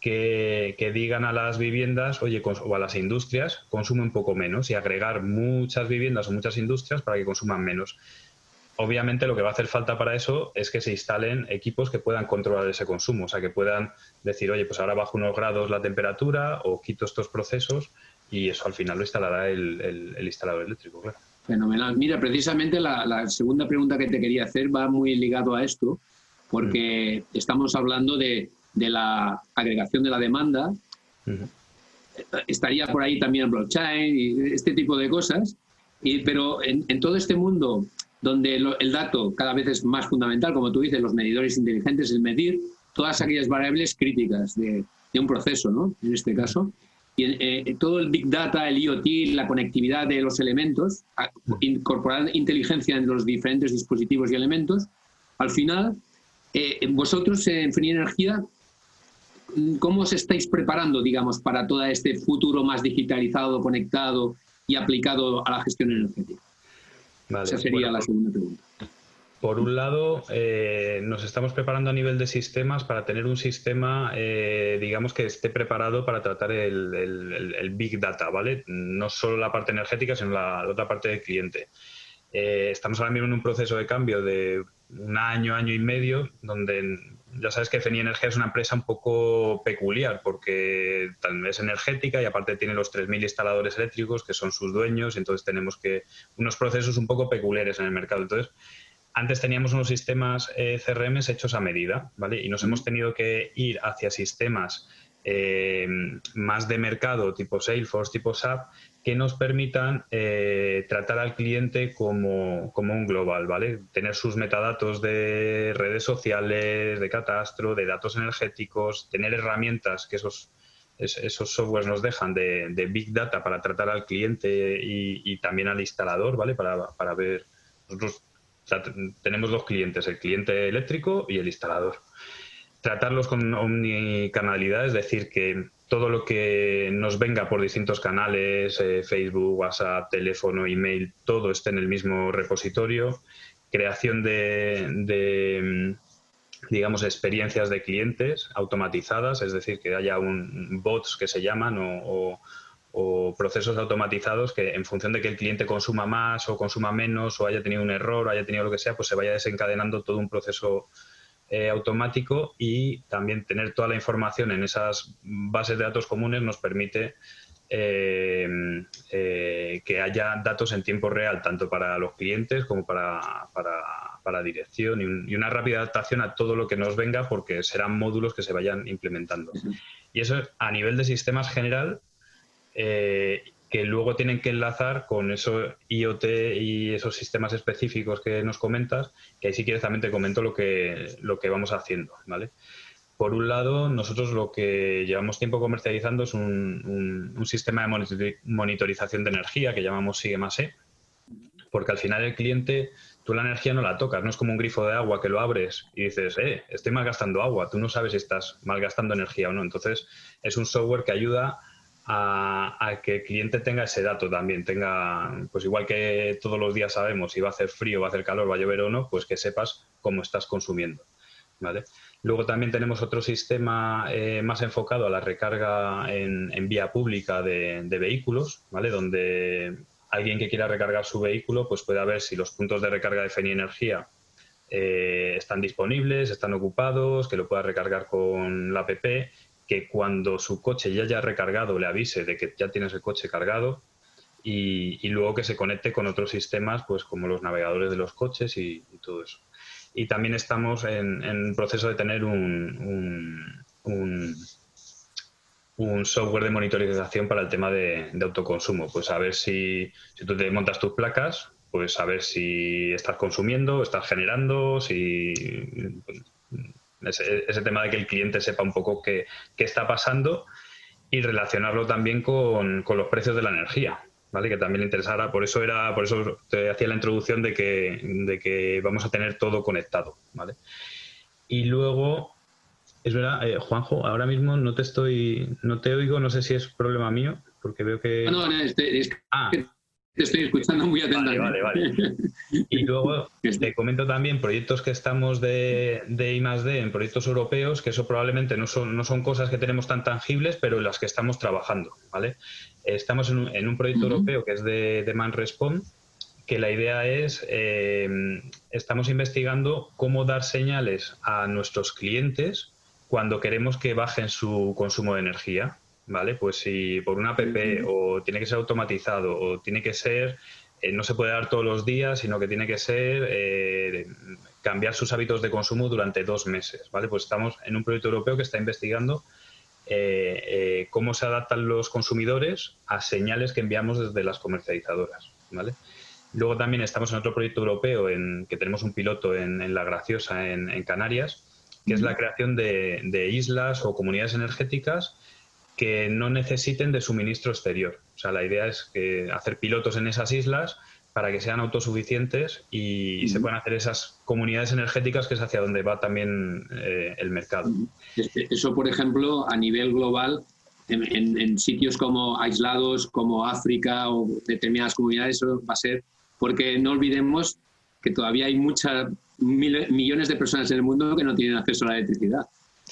que, 0.00 0.90
digan 0.94 1.24
a 1.24 1.32
las 1.32 1.58
viviendas, 1.58 2.22
oye, 2.22 2.40
o 2.44 2.74
a 2.74 2.78
las 2.78 2.94
industrias, 2.94 3.66
consume 3.68 4.02
un 4.02 4.12
poco 4.12 4.34
menos 4.34 4.70
y 4.70 4.74
agregar 4.74 5.22
muchas 5.22 5.88
viviendas 5.88 6.28
o 6.28 6.32
muchas 6.32 6.56
industrias 6.56 7.02
para 7.02 7.18
que 7.18 7.24
consuman 7.24 7.62
menos 7.62 7.98
obviamente 8.80 9.26
lo 9.26 9.36
que 9.36 9.42
va 9.42 9.50
a 9.50 9.52
hacer 9.52 9.66
falta 9.66 9.98
para 9.98 10.14
eso 10.14 10.52
es 10.54 10.70
que 10.70 10.80
se 10.80 10.90
instalen 10.90 11.46
equipos 11.50 11.90
que 11.90 11.98
puedan 11.98 12.26
controlar 12.26 12.66
ese 12.66 12.86
consumo, 12.86 13.26
o 13.26 13.28
sea, 13.28 13.40
que 13.40 13.50
puedan 13.50 13.92
decir, 14.24 14.50
oye, 14.50 14.64
pues 14.64 14.80
ahora 14.80 14.94
bajo 14.94 15.18
unos 15.18 15.36
grados 15.36 15.68
la 15.68 15.82
temperatura 15.82 16.62
o 16.64 16.80
quito 16.80 17.04
estos 17.04 17.28
procesos 17.28 17.90
y 18.30 18.48
eso 18.48 18.66
al 18.66 18.72
final 18.72 18.96
lo 18.96 19.04
instalará 19.04 19.50
el, 19.50 20.16
instalador 20.22 20.64
eléctrico, 20.64 21.02
claro. 21.02 21.18
Fenomenal. 21.46 21.94
Mira, 21.96 22.18
precisamente 22.18 22.80
la, 22.80 23.28
segunda 23.28 23.68
pregunta 23.68 23.98
que 23.98 24.06
te 24.06 24.18
quería 24.18 24.44
hacer 24.44 24.74
va 24.74 24.88
muy 24.88 25.14
ligado 25.14 25.54
a 25.54 25.62
esto, 25.62 25.98
porque 26.50 27.24
mm. 27.32 27.36
estamos 27.36 27.74
hablando 27.74 28.16
de, 28.16 28.50
la 28.74 29.42
agregación 29.54 30.04
de 30.04 30.10
la 30.10 30.18
demanda. 30.18 30.72
Estaría 32.46 32.86
por 32.86 33.02
ahí 33.02 33.18
también 33.18 33.44
el 33.44 33.50
blockchain 33.50 34.16
y 34.16 34.52
este 34.52 34.72
tipo 34.72 34.96
de 34.96 35.10
cosas. 35.10 35.56
Y, 36.02 36.20
pero 36.20 36.62
en, 36.62 36.86
en, 36.88 36.98
todo 36.98 37.16
este 37.16 37.36
mundo 37.36 37.84
donde 38.20 38.56
el 38.56 38.92
dato 38.92 39.34
cada 39.34 39.54
vez 39.54 39.66
es 39.68 39.84
más 39.84 40.06
fundamental, 40.06 40.52
como 40.52 40.70
tú 40.70 40.80
dices, 40.80 41.00
los 41.00 41.14
medidores 41.14 41.56
inteligentes, 41.56 42.10
el 42.10 42.20
medir 42.20 42.60
todas 42.94 43.20
aquellas 43.20 43.48
variables 43.48 43.94
críticas 43.94 44.54
de, 44.54 44.84
un 45.14 45.26
proceso, 45.26 45.70
¿no? 45.70 45.94
En 46.02 46.14
este 46.14 46.34
caso. 46.34 46.72
Y 47.16 47.24
eh, 47.24 47.76
todo 47.78 47.98
el 47.98 48.10
Big 48.10 48.28
Data, 48.28 48.68
el 48.68 48.78
IoT, 48.78 49.34
la 49.34 49.46
conectividad 49.46 50.06
de 50.06 50.20
los 50.22 50.38
elementos, 50.38 51.02
incorporar 51.60 52.30
inteligencia 52.34 52.96
en 52.96 53.06
los 53.06 53.24
diferentes 53.24 53.72
dispositivos 53.72 54.30
y 54.30 54.36
elementos, 54.36 54.86
al 55.38 55.50
final, 55.50 55.96
eh, 56.52 56.86
vosotros 56.90 57.46
en 57.46 57.72
Free 57.72 57.90
Energía, 57.90 58.44
¿cómo 59.78 60.02
os 60.02 60.12
estáis 60.12 60.46
preparando, 60.46 61.02
digamos, 61.02 61.40
para 61.40 61.66
todo 61.66 61.84
este 61.84 62.14
futuro 62.16 62.62
más 62.62 62.82
digitalizado, 62.82 63.60
conectado 63.60 64.36
y 64.66 64.76
aplicado 64.76 65.46
a 65.46 65.50
la 65.50 65.62
gestión 65.62 65.90
energética? 65.90 66.40
Esa 67.42 67.58
sería 67.58 67.90
la 67.90 68.00
segunda 68.00 68.30
pregunta. 68.30 68.62
Por 69.40 69.58
un 69.58 69.74
lado, 69.74 70.22
eh, 70.28 71.00
nos 71.02 71.24
estamos 71.24 71.54
preparando 71.54 71.88
a 71.88 71.94
nivel 71.94 72.18
de 72.18 72.26
sistemas 72.26 72.84
para 72.84 73.06
tener 73.06 73.24
un 73.24 73.38
sistema, 73.38 74.12
eh, 74.14 74.76
digamos, 74.78 75.14
que 75.14 75.24
esté 75.24 75.48
preparado 75.48 76.04
para 76.04 76.20
tratar 76.20 76.52
el, 76.52 77.70
Big 77.72 77.98
Data, 77.98 78.28
¿vale? 78.28 78.64
No 78.66 79.08
solo 79.08 79.38
la 79.38 79.50
parte 79.50 79.72
energética, 79.72 80.14
sino 80.14 80.32
la, 80.32 80.68
otra 80.68 80.86
parte 80.86 81.08
del 81.08 81.22
cliente. 81.22 81.68
Eh, 82.30 82.68
estamos 82.70 83.00
ahora 83.00 83.12
mismo 83.12 83.28
en 83.28 83.32
un 83.32 83.42
proceso 83.42 83.78
de 83.78 83.86
cambio 83.86 84.20
de 84.20 84.62
un 84.90 85.16
año, 85.16 85.54
año 85.54 85.72
y 85.72 85.78
medio, 85.78 86.28
donde 86.42 86.98
ya 87.34 87.50
sabes 87.50 87.68
que 87.68 87.80
FENI 87.80 88.00
Energía 88.00 88.28
es 88.28 88.36
una 88.36 88.46
empresa 88.46 88.74
un 88.74 88.82
poco 88.82 89.62
peculiar 89.64 90.20
porque 90.22 91.10
es 91.48 91.60
energética 91.60 92.20
y 92.20 92.24
aparte 92.24 92.56
tiene 92.56 92.74
los 92.74 92.92
3.000 92.92 93.22
instaladores 93.22 93.78
eléctricos 93.78 94.24
que 94.24 94.34
son 94.34 94.52
sus 94.52 94.72
dueños, 94.72 95.16
entonces 95.16 95.44
tenemos 95.44 95.76
que 95.76 96.04
unos 96.36 96.56
procesos 96.56 96.96
un 96.96 97.06
poco 97.06 97.28
peculiares 97.28 97.78
en 97.78 97.86
el 97.86 97.92
mercado. 97.92 98.22
Entonces, 98.22 98.52
antes 99.12 99.40
teníamos 99.40 99.72
unos 99.72 99.88
sistemas 99.88 100.52
eh, 100.56 100.80
CRM 100.84 101.18
hechos 101.18 101.54
a 101.54 101.60
medida, 101.60 102.12
¿vale? 102.16 102.42
Y 102.42 102.48
nos 102.48 102.62
hemos 102.62 102.84
tenido 102.84 103.14
que 103.14 103.52
ir 103.54 103.78
hacia 103.82 104.10
sistemas 104.10 104.88
eh, 105.22 105.86
más 106.34 106.66
de 106.66 106.78
mercado 106.78 107.34
tipo 107.34 107.60
Salesforce, 107.60 108.12
tipo 108.12 108.32
SAP, 108.32 108.70
que 109.02 109.16
nos 109.16 109.34
permitan 109.34 110.04
eh, 110.10 110.84
tratar 110.88 111.18
al 111.18 111.34
cliente 111.34 111.94
como, 111.94 112.72
un 112.76 113.06
global, 113.06 113.46
¿vale? 113.46 113.80
Tener 113.92 114.14
sus 114.14 114.36
metadatos 114.36 115.00
de 115.00 115.72
redes 115.74 116.04
sociales, 116.04 117.00
de 117.00 117.08
catastro, 117.08 117.74
de 117.74 117.86
datos 117.86 118.16
energéticos, 118.16 119.08
tener 119.10 119.32
herramientas 119.32 120.06
que 120.06 120.16
esos, 120.16 120.52
esos 120.98 121.50
softwares 121.50 121.88
nos 121.88 122.02
dejan 122.02 122.34
de, 122.34 122.88
Big 122.90 123.12
Data 123.12 123.42
para 123.42 123.62
tratar 123.62 123.88
al 123.88 124.04
cliente 124.04 124.78
y, 124.82 125.38
también 125.40 125.68
al 125.68 125.80
instalador, 125.80 126.36
¿vale? 126.36 126.54
Para, 126.54 126.88
para 126.88 127.14
ver, 127.14 127.46
nosotros 127.88 128.22
tenemos 129.22 129.50
dos 129.50 129.64
clientes, 129.64 130.06
el 130.08 130.18
cliente 130.18 130.68
eléctrico 130.68 131.24
y 131.26 131.38
el 131.38 131.46
instalador. 131.46 131.96
Tratarlos 132.82 133.28
con 133.28 133.54
omnicanalidad, 133.54 134.84
es 134.84 134.92
decir, 134.92 135.30
que 135.30 135.70
todo 135.90 136.08
lo 136.08 136.24
que 136.24 136.88
nos 136.92 137.18
venga 137.18 137.48
por 137.48 137.60
distintos 137.60 137.98
canales, 137.98 138.80
eh, 138.80 139.02
Facebook, 139.02 139.58
WhatsApp, 139.58 140.08
teléfono, 140.08 140.64
email, 140.64 141.12
todo 141.24 141.50
esté 141.50 141.70
en 141.70 141.78
el 141.78 141.88
mismo 141.88 142.30
repositorio, 142.30 143.20
creación 143.72 144.22
de, 144.22 145.58
mm, 145.60 146.70
digamos, 146.70 147.02
experiencias 147.02 147.70
de 147.70 147.82
clientes 147.82 148.50
automatizadas, 148.54 149.42
es 149.42 149.52
decir, 149.52 149.80
que 149.80 149.96
haya 149.96 150.20
un 150.20 150.80
bots 150.80 151.16
que 151.16 151.26
se 151.26 151.42
llaman 151.42 151.76
o, 151.80 152.40
procesos 153.36 153.76
automatizados 153.76 154.52
que 154.52 154.74
en 154.74 154.84
función 154.84 155.12
de 155.12 155.20
que 155.20 155.28
el 155.28 155.36
cliente 155.36 155.64
consuma 155.66 156.06
más 156.06 156.48
o 156.48 156.56
consuma 156.56 156.92
menos 156.92 157.40
o 157.40 157.46
haya 157.46 157.62
tenido 157.62 157.82
un 157.82 157.90
error 157.90 158.26
o 158.26 158.30
haya 158.30 158.44
tenido 158.44 158.64
lo 158.64 158.70
que 158.70 158.78
sea, 158.78 158.96
pues 158.96 159.08
se 159.08 159.16
vaya 159.16 159.32
desencadenando 159.32 160.02
todo 160.02 160.18
un 160.18 160.28
proceso 160.28 160.88
eh, 161.52 161.68
automático 161.68 162.54
y 162.58 163.00
también 163.08 163.44
tener 163.44 163.74
toda 163.74 163.88
la 163.88 163.96
información 163.96 164.52
en 164.52 164.62
esas 164.62 165.16
bases 165.22 165.76
de 165.76 165.82
datos 165.82 166.06
comunes 166.06 166.42
nos 166.42 166.58
permite 166.58 167.16
eh, 167.68 168.48
eh, 169.10 169.82
que 169.84 170.00
haya 170.00 170.40
datos 170.44 170.70
en 170.70 170.84
tiempo 170.84 171.10
real, 171.10 171.42
tanto 171.42 171.68
para 171.68 171.98
los 171.98 172.14
clientes 172.14 172.64
como 172.66 172.86
para, 172.86 173.48
para, 173.52 173.82
para 174.22 174.44
dirección 174.44 175.26
y, 175.28 175.34
una 175.34 175.50
rápida 175.50 175.78
adaptación 175.78 176.20
a 176.20 176.36
todo 176.36 176.54
lo 176.54 176.68
que 176.68 176.76
nos 176.76 176.94
venga 176.94 177.28
porque 177.28 177.64
serán 177.64 177.98
módulos 177.98 178.32
que 178.32 178.42
se 178.42 178.52
vayan 178.52 178.86
implementando. 178.86 179.50
Y 180.12 180.20
eso 180.20 180.40
a 180.56 180.70
nivel 180.70 180.96
de 180.96 181.04
sistemas 181.04 181.52
general 181.52 182.00
que 183.70 183.84
luego 183.84 184.16
tienen 184.16 184.40
que 184.40 184.50
enlazar 184.50 185.06
con 185.06 185.30
eso 185.30 185.76
IoT 185.88 186.24
y 186.56 186.92
esos 186.92 187.14
sistemas 187.14 187.52
específicos 187.52 188.20
que 188.20 188.42
nos 188.42 188.58
comentas, 188.58 189.12
que 189.40 189.48
ahí 189.48 189.54
si 189.54 189.64
quieres 189.64 189.82
también 189.82 190.00
te 190.00 190.10
comento 190.10 190.42
lo 190.42 190.52
que, 190.52 191.16
lo 191.22 191.38
que 191.38 191.48
vamos 191.48 191.72
haciendo, 191.72 192.14
¿vale? 192.26 192.50
Por 193.16 193.32
un 193.32 193.48
lado, 193.48 193.88
nosotros 193.88 194.32
lo 194.32 194.50
que 194.50 195.04
llevamos 195.06 195.38
tiempo 195.38 195.60
comercializando 195.60 196.24
es 196.24 196.34
un, 196.34 197.34
un, 197.36 197.46
sistema 197.46 197.86
de 197.86 198.38
monitorización 198.44 199.24
de 199.24 199.30
energía 199.30 199.74
que 199.74 199.82
llamamos 199.82 200.18
Sigue 200.18 200.38
más 200.38 200.58
E, 200.58 200.74
porque 201.70 201.92
al 201.92 201.98
final 201.98 202.24
el 202.24 202.34
cliente, 202.34 202.90
tú 203.24 203.34
la 203.34 203.42
energía 203.42 203.74
no 203.74 203.82
la 203.82 203.98
tocas, 203.98 204.24
no 204.24 204.30
es 204.30 204.36
como 204.36 204.52
un 204.52 204.58
grifo 204.58 204.86
de 204.86 204.94
agua 204.94 205.20
que 205.20 205.28
lo 205.28 205.38
abres 205.38 205.86
y 205.94 206.04
dices, 206.04 206.38
eh, 206.38 206.64
estoy 206.70 206.92
malgastando 206.92 207.42
agua, 207.42 207.68
tú 207.70 207.78
no 207.78 207.88
sabes 207.88 208.12
si 208.12 208.16
estás 208.16 208.58
malgastando 208.64 209.14
energía 209.14 209.50
o 209.50 209.52
no. 209.52 209.62
Entonces, 209.62 210.08
es 210.42 210.56
un 210.56 210.66
software 210.66 211.04
que 211.04 211.12
ayuda 211.12 211.60
a, 212.06 213.00
que 213.02 213.16
el 213.16 213.22
cliente 213.22 213.60
tenga 213.60 213.84
ese 213.84 214.02
dato 214.02 214.28
también, 214.28 214.64
tenga, 214.64 215.46
pues 215.52 215.64
igual 215.64 215.86
que 215.86 216.38
todos 216.40 216.58
los 216.58 216.74
días 216.74 216.94
sabemos 216.94 217.32
si 217.32 217.40
va 217.40 217.48
a 217.48 217.50
hacer 217.50 217.68
frío, 217.68 218.00
va 218.00 218.06
a 218.06 218.08
hacer 218.08 218.24
calor, 218.24 218.50
va 218.50 218.56
a 218.56 218.58
llover 218.58 218.80
o 218.82 218.90
no, 218.90 219.08
pues 219.08 219.26
que 219.26 219.36
sepas 219.36 219.88
cómo 220.00 220.22
estás 220.22 220.46
consumiendo. 220.46 221.04
¿vale? 221.60 221.84
Luego 222.22 222.46
también 222.46 222.72
tenemos 222.72 223.02
otro 223.02 223.22
sistema 223.22 224.06
eh, 224.10 224.42
más 224.42 224.62
enfocado 224.62 225.06
a 225.06 225.10
la 225.10 225.20
recarga 225.20 226.12
en, 226.12 226.68
vía 226.68 226.92
pública 226.92 227.42
de, 227.42 227.86
vehículos, 227.88 228.64
¿vale? 228.70 228.90
donde 228.90 229.76
alguien 230.10 230.38
que 230.38 230.48
quiera 230.48 230.66
recargar 230.66 231.04
su 231.04 231.20
vehículo 231.20 231.68
pues 231.68 231.82
pueda 231.82 232.04
ver 232.04 232.20
si 232.20 232.34
los 232.34 232.50
puntos 232.52 232.82
de 232.82 232.90
recarga 232.90 233.22
de 233.22 233.28
Feni 233.28 233.52
Energía 233.52 234.08
eh, 234.68 235.34
están 235.36 235.60
disponibles, 235.60 236.30
están 236.30 236.54
ocupados, 236.54 237.28
que 237.28 237.36
lo 237.36 237.48
pueda 237.48 237.62
recargar 237.62 238.06
con 238.06 238.72
la 238.72 238.80
app 238.80 238.90
que 239.70 239.86
cuando 239.86 240.40
su 240.40 240.60
coche 240.60 240.92
ya 240.92 241.04
haya 241.04 241.20
recargado 241.20 241.78
le 241.78 241.86
avise 241.86 242.24
de 242.24 242.36
que 242.36 242.52
ya 242.58 242.72
tienes 242.72 242.92
el 242.92 243.00
coche 243.00 243.28
cargado 243.28 243.84
y, 244.42 245.08
luego 245.10 245.32
que 245.32 245.44
se 245.44 245.54
conecte 245.54 245.92
con 245.92 246.08
otros 246.08 246.30
sistemas, 246.30 246.82
pues 246.88 247.04
como 247.04 247.28
los 247.28 247.40
navegadores 247.40 247.88
de 247.92 247.96
los 247.96 248.12
coches 248.12 248.56
y, 248.56 248.84
todo 249.00 249.22
eso. 249.22 249.38
Y 249.94 250.08
también 250.08 250.34
estamos 250.34 250.82
en, 250.82 251.54
proceso 251.54 251.88
de 251.88 251.94
tener 251.94 252.24
un, 252.24 253.64
un, 253.84 254.34
un, 255.76 256.04
software 256.04 256.42
de 256.42 256.50
monitorización 256.50 257.28
para 257.28 257.42
el 257.42 257.48
tema 257.48 257.70
de, 257.70 258.10
autoconsumo. 258.20 258.88
Pues 258.92 259.08
a 259.08 259.18
ver 259.18 259.34
si, 259.34 259.92
si 260.16 260.26
tú 260.26 260.36
te 260.36 260.50
montas 260.50 260.80
tus 260.80 260.94
placas, 260.94 261.52
pues 261.70 262.00
a 262.00 262.06
ver 262.06 262.22
si 262.22 262.92
estás 262.92 263.14
consumiendo, 263.18 263.84
estás 263.84 264.08
generando, 264.08 264.80
si 264.80 265.32
ese, 267.02 267.44
ese, 267.48 267.62
tema 267.62 267.82
de 267.82 267.90
que 267.90 267.96
el 267.96 268.06
cliente 268.06 268.40
sepa 268.40 268.62
un 268.62 268.72
poco 268.72 269.02
qué, 269.02 269.26
qué 269.56 269.64
está 269.64 269.86
pasando 269.86 270.46
y 271.10 271.20
relacionarlo 271.22 271.86
también 271.86 272.22
con, 272.22 272.82
con, 272.82 272.96
los 272.96 273.08
precios 273.08 273.36
de 273.36 273.42
la 273.42 273.50
energía. 273.50 274.00
¿vale? 274.32 274.48
Que 274.48 274.56
también 274.56 274.80
le 274.80 274.84
interesara, 274.86 275.32
por 275.32 275.44
eso 275.44 275.62
era, 275.62 275.94
por 275.94 276.04
eso 276.04 276.38
te 276.48 276.70
hacía 276.70 276.88
la 276.88 276.94
introducción 276.94 277.42
de 277.42 277.52
que, 277.52 278.00
de 278.02 278.38
que 278.38 278.80
vamos 278.80 279.04
a 279.04 279.10
tener 279.10 279.38
todo 279.38 279.62
conectado, 279.62 280.18
¿vale? 280.32 280.54
Y 281.48 281.64
luego, 281.64 282.34
es 283.02 283.14
verdad, 283.14 283.46
eh, 283.48 283.58
Juanjo, 283.58 284.06
ahora 284.06 284.26
mismo 284.26 284.56
no 284.56 284.74
te 284.74 284.82
estoy, 284.82 285.56
no 285.62 285.80
te 285.80 285.94
oigo, 285.94 286.20
no 286.20 286.30
sé 286.30 286.42
si 286.42 286.54
es 286.54 286.68
problema 286.68 287.10
mío, 287.10 287.42
porque 287.60 287.82
veo 287.82 288.00
que. 288.00 288.28
No, 288.30 288.46
no, 288.46 288.56
es, 288.60 289.10
ah. 289.32 289.50
Te 290.14 290.22
estoy 290.24 290.44
escuchando 290.44 290.86
muy 290.86 291.00
atentamente. 291.00 291.38
Vale, 291.38 291.62
vale, 291.62 291.92
vale. 291.92 292.16
Y 292.68 292.78
luego 292.84 293.30
te 293.42 293.74
comento 293.74 294.06
también 294.06 294.40
proyectos 294.40 294.82
que 294.82 294.90
estamos 294.90 295.40
de, 295.40 296.02
de 296.08 296.34
I 296.34 296.40
D 296.40 296.78
en 296.78 296.92
proyectos 296.92 297.26
europeos, 297.26 297.82
que 297.82 297.90
eso 297.90 298.06
probablemente 298.06 298.56
no 298.56 298.66
son, 298.66 298.96
no 298.96 299.04
son 299.04 299.22
cosas 299.22 299.50
que 299.50 299.58
tenemos 299.58 299.86
tan 299.86 300.04
tangibles, 300.04 300.56
pero 300.56 300.78
en 300.78 300.84
las 300.84 300.98
que 300.98 301.06
estamos 301.06 301.38
trabajando, 301.38 301.90
¿vale? 302.10 302.36
Estamos 302.84 303.30
en 303.30 303.68
un, 303.68 303.76
proyecto 303.76 304.06
europeo 304.06 304.44
que 304.44 304.52
es 304.52 304.64
de 304.64 305.04
Demand 305.04 305.34
Response, 305.34 305.92
que 306.46 306.58
la 306.58 306.70
idea 306.70 307.06
es, 307.06 307.46
eh, 307.48 308.08
estamos 308.70 309.08
investigando 309.08 309.90
cómo 309.96 310.24
dar 310.24 310.42
señales 310.42 311.16
a 311.22 311.46
nuestros 311.46 311.92
clientes 311.92 312.72
cuando 313.06 313.40
queremos 313.40 313.76
que 313.76 313.94
bajen 313.94 314.28
su 314.28 314.74
consumo 314.76 315.14
de 315.14 315.20
energía. 315.20 315.78
¿Vale? 316.06 316.34
Pues 316.34 316.56
si 316.56 317.00
por 317.02 317.18
una 317.18 317.30
app 317.30 317.40
o 317.86 318.22
tiene 318.22 318.40
que 318.40 318.46
ser 318.46 318.58
automatizado 318.58 319.38
o 319.38 319.60
tiene 319.60 319.82
que 319.82 319.94
ser, 319.94 320.38
eh, 320.82 320.92
no 320.92 321.04
se 321.04 321.14
puede 321.14 321.32
dar 321.32 321.48
todos 321.48 321.64
los 321.64 321.84
días, 321.84 322.20
sino 322.20 322.40
que 322.40 322.48
tiene 322.48 322.66
que 322.66 322.78
ser 322.78 323.26
eh, 323.30 324.06
cambiar 324.62 324.94
sus 324.94 325.12
hábitos 325.12 325.40
de 325.40 325.50
consumo 325.50 325.88
durante 325.88 326.24
dos 326.24 326.46
meses, 326.46 326.90
¿vale? 326.90 327.06
Pues 327.06 327.24
estamos 327.24 327.58
en 327.64 327.76
un 327.76 327.84
proyecto 327.84 328.08
europeo 328.08 328.36
que 328.36 328.42
está 328.42 328.58
investigando 328.58 329.22
eh, 329.92 330.42
eh, 330.46 330.86
cómo 330.90 331.14
se 331.14 331.26
adaptan 331.26 331.66
los 331.66 331.90
consumidores 331.90 332.76
a 332.86 333.00
señales 333.00 333.52
que 333.52 333.60
enviamos 333.60 333.98
desde 333.98 334.22
las 334.22 334.38
comercializadoras. 334.38 335.32
¿vale? 335.50 335.74
Luego 336.32 336.56
también 336.56 336.82
estamos 336.82 337.10
en 337.10 337.18
otro 337.18 337.34
proyecto 337.34 337.62
europeo 337.62 338.08
en 338.08 338.46
que 338.48 338.56
tenemos 338.56 338.84
un 338.84 338.94
piloto 338.94 339.34
en, 339.34 339.74
La 339.74 339.82
Graciosa, 339.82 340.48
en, 340.48 340.82
Canarias, 340.84 341.44
que 341.86 341.94
es 341.94 342.02
la 342.02 342.16
creación 342.16 342.54
de, 342.54 343.28
islas 343.32 343.84
o 343.84 343.92
comunidades 343.94 344.34
energéticas 344.34 345.16
que 345.80 346.10
no 346.10 346.28
necesiten 346.28 346.92
de 346.92 347.00
suministro 347.00 347.52
exterior. 347.52 348.00
O 348.14 348.18
sea, 348.18 348.32
la 348.32 348.44
idea 348.44 348.66
es 348.66 348.90
que 348.92 349.32
hacer 349.32 349.58
pilotos 349.58 349.96
en 349.96 350.08
esas 350.08 350.30
islas 350.30 350.76
para 351.14 351.32
que 351.32 351.40
sean 351.40 351.58
autosuficientes 351.58 352.66
y, 352.70 353.26
se 353.28 353.40
puedan 353.40 353.56
hacer 353.56 353.72
esas 353.72 354.20
comunidades 354.26 354.72
energéticas 354.72 355.26
que 355.26 355.32
es 355.32 355.40
hacia 355.40 355.62
donde 355.62 355.80
va 355.82 355.98
también 355.98 356.68
eh, 356.70 357.16
el 357.16 357.30
mercado. 357.30 357.72
Eso, 358.14 358.74
por 358.74 358.88
ejemplo, 358.88 359.50
a 359.50 359.56
nivel 359.56 359.94
global, 359.94 360.44
en, 360.88 361.58
sitios 361.58 361.96
como 361.96 362.38
aislados, 362.38 363.06
como 363.06 363.46
África 363.46 364.10
o 364.10 364.28
determinadas 364.46 364.94
comunidades, 364.94 365.36
eso 365.36 365.62
va 365.66 365.72
a 365.72 365.76
ser 365.76 366.04
porque 366.38 366.78
no 366.78 366.90
olvidemos 366.90 367.56
que 368.02 368.10
todavía 368.10 368.44
hay 368.44 368.58
muchas 368.58 369.10
millones 369.38 370.28
de 370.28 370.36
personas 370.36 370.70
en 370.72 370.76
el 370.76 370.82
mundo 370.82 371.16
que 371.16 371.24
no 371.24 371.34
tienen 371.34 371.56
acceso 371.56 371.86
a 371.86 371.88
la 371.88 371.94
electricidad. 371.96 372.42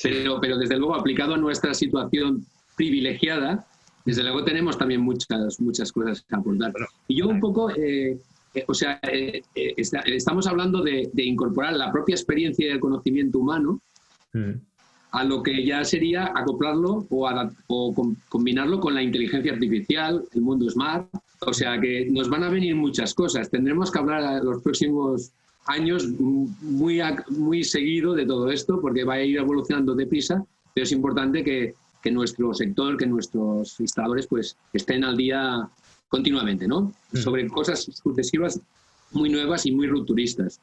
Pero, 0.02 0.40
pero 0.40 0.56
desde 0.56 0.78
luego, 0.78 0.94
aplicado 0.94 1.34
a 1.34 1.36
nuestra 1.36 1.74
situación 1.74 2.46
privilegiada, 2.78 3.66
desde 4.06 4.22
luego 4.22 4.42
tenemos 4.42 4.78
también 4.78 5.02
muchas, 5.02 5.60
muchas 5.60 5.92
cosas 5.92 6.22
que 6.22 6.34
aportar. 6.34 6.72
y 7.08 7.18
yo 7.18 7.28
un 7.28 7.40
poco, 7.40 7.68
eh, 7.70 8.18
eh, 8.54 8.64
o 8.66 8.72
sea, 8.72 8.98
eh, 9.02 9.42
estamos 10.06 10.46
hablando 10.46 10.82
de, 10.82 11.10
incorporar 11.16 11.74
la 11.74 11.92
propia 11.92 12.14
experiencia 12.14 12.66
y 12.66 12.70
el 12.70 12.80
conocimiento 12.80 13.38
humano 13.38 13.82
mm. 14.32 14.52
a 15.10 15.24
lo 15.24 15.42
que 15.42 15.62
ya 15.62 15.84
sería 15.84 16.32
acoplarlo 16.34 17.06
o, 17.10 17.28
o 17.66 18.14
combinarlo 18.30 18.80
con 18.80 18.94
la 18.94 19.02
inteligencia 19.02 19.52
artificial, 19.52 20.24
el 20.32 20.40
mundo 20.40 20.70
smart. 20.70 21.06
O 21.40 21.52
sea 21.52 21.78
que 21.78 22.06
nos 22.10 22.30
van 22.30 22.44
a 22.44 22.48
venir 22.48 22.74
muchas 22.74 23.12
cosas. 23.12 23.50
Tendremos 23.50 23.90
que 23.90 23.98
hablar 23.98 24.22
a 24.22 24.42
los 24.42 24.62
próximos 24.62 25.32
años 25.66 26.08
muy, 26.18 27.00
muy 27.28 27.62
seguido 27.62 28.14
de 28.14 28.24
todo 28.24 28.50
esto 28.50 28.80
porque 28.80 29.04
va 29.04 29.14
a 29.14 29.22
ir 29.22 29.36
evolucionando 29.36 29.94
deprisa, 29.94 30.44
pero 30.74 30.84
es 30.84 30.92
importante 30.92 31.44
que, 31.44 31.74
que 32.02 32.10
nuestro 32.10 32.54
sector, 32.54 32.96
que 32.96 33.06
nuestros 33.06 33.78
instaladores 33.80 34.26
pues 34.26 34.56
estén 34.72 35.04
al 35.04 35.16
día 35.16 35.68
continuamente, 36.08 36.66
¿no? 36.66 36.92
Mm. 37.12 37.16
Sobre 37.16 37.48
cosas 37.48 37.82
sucesivas 38.02 38.60
muy 39.12 39.28
nuevas 39.30 39.66
y 39.66 39.72
muy 39.72 39.86
rupturistas. 39.86 40.60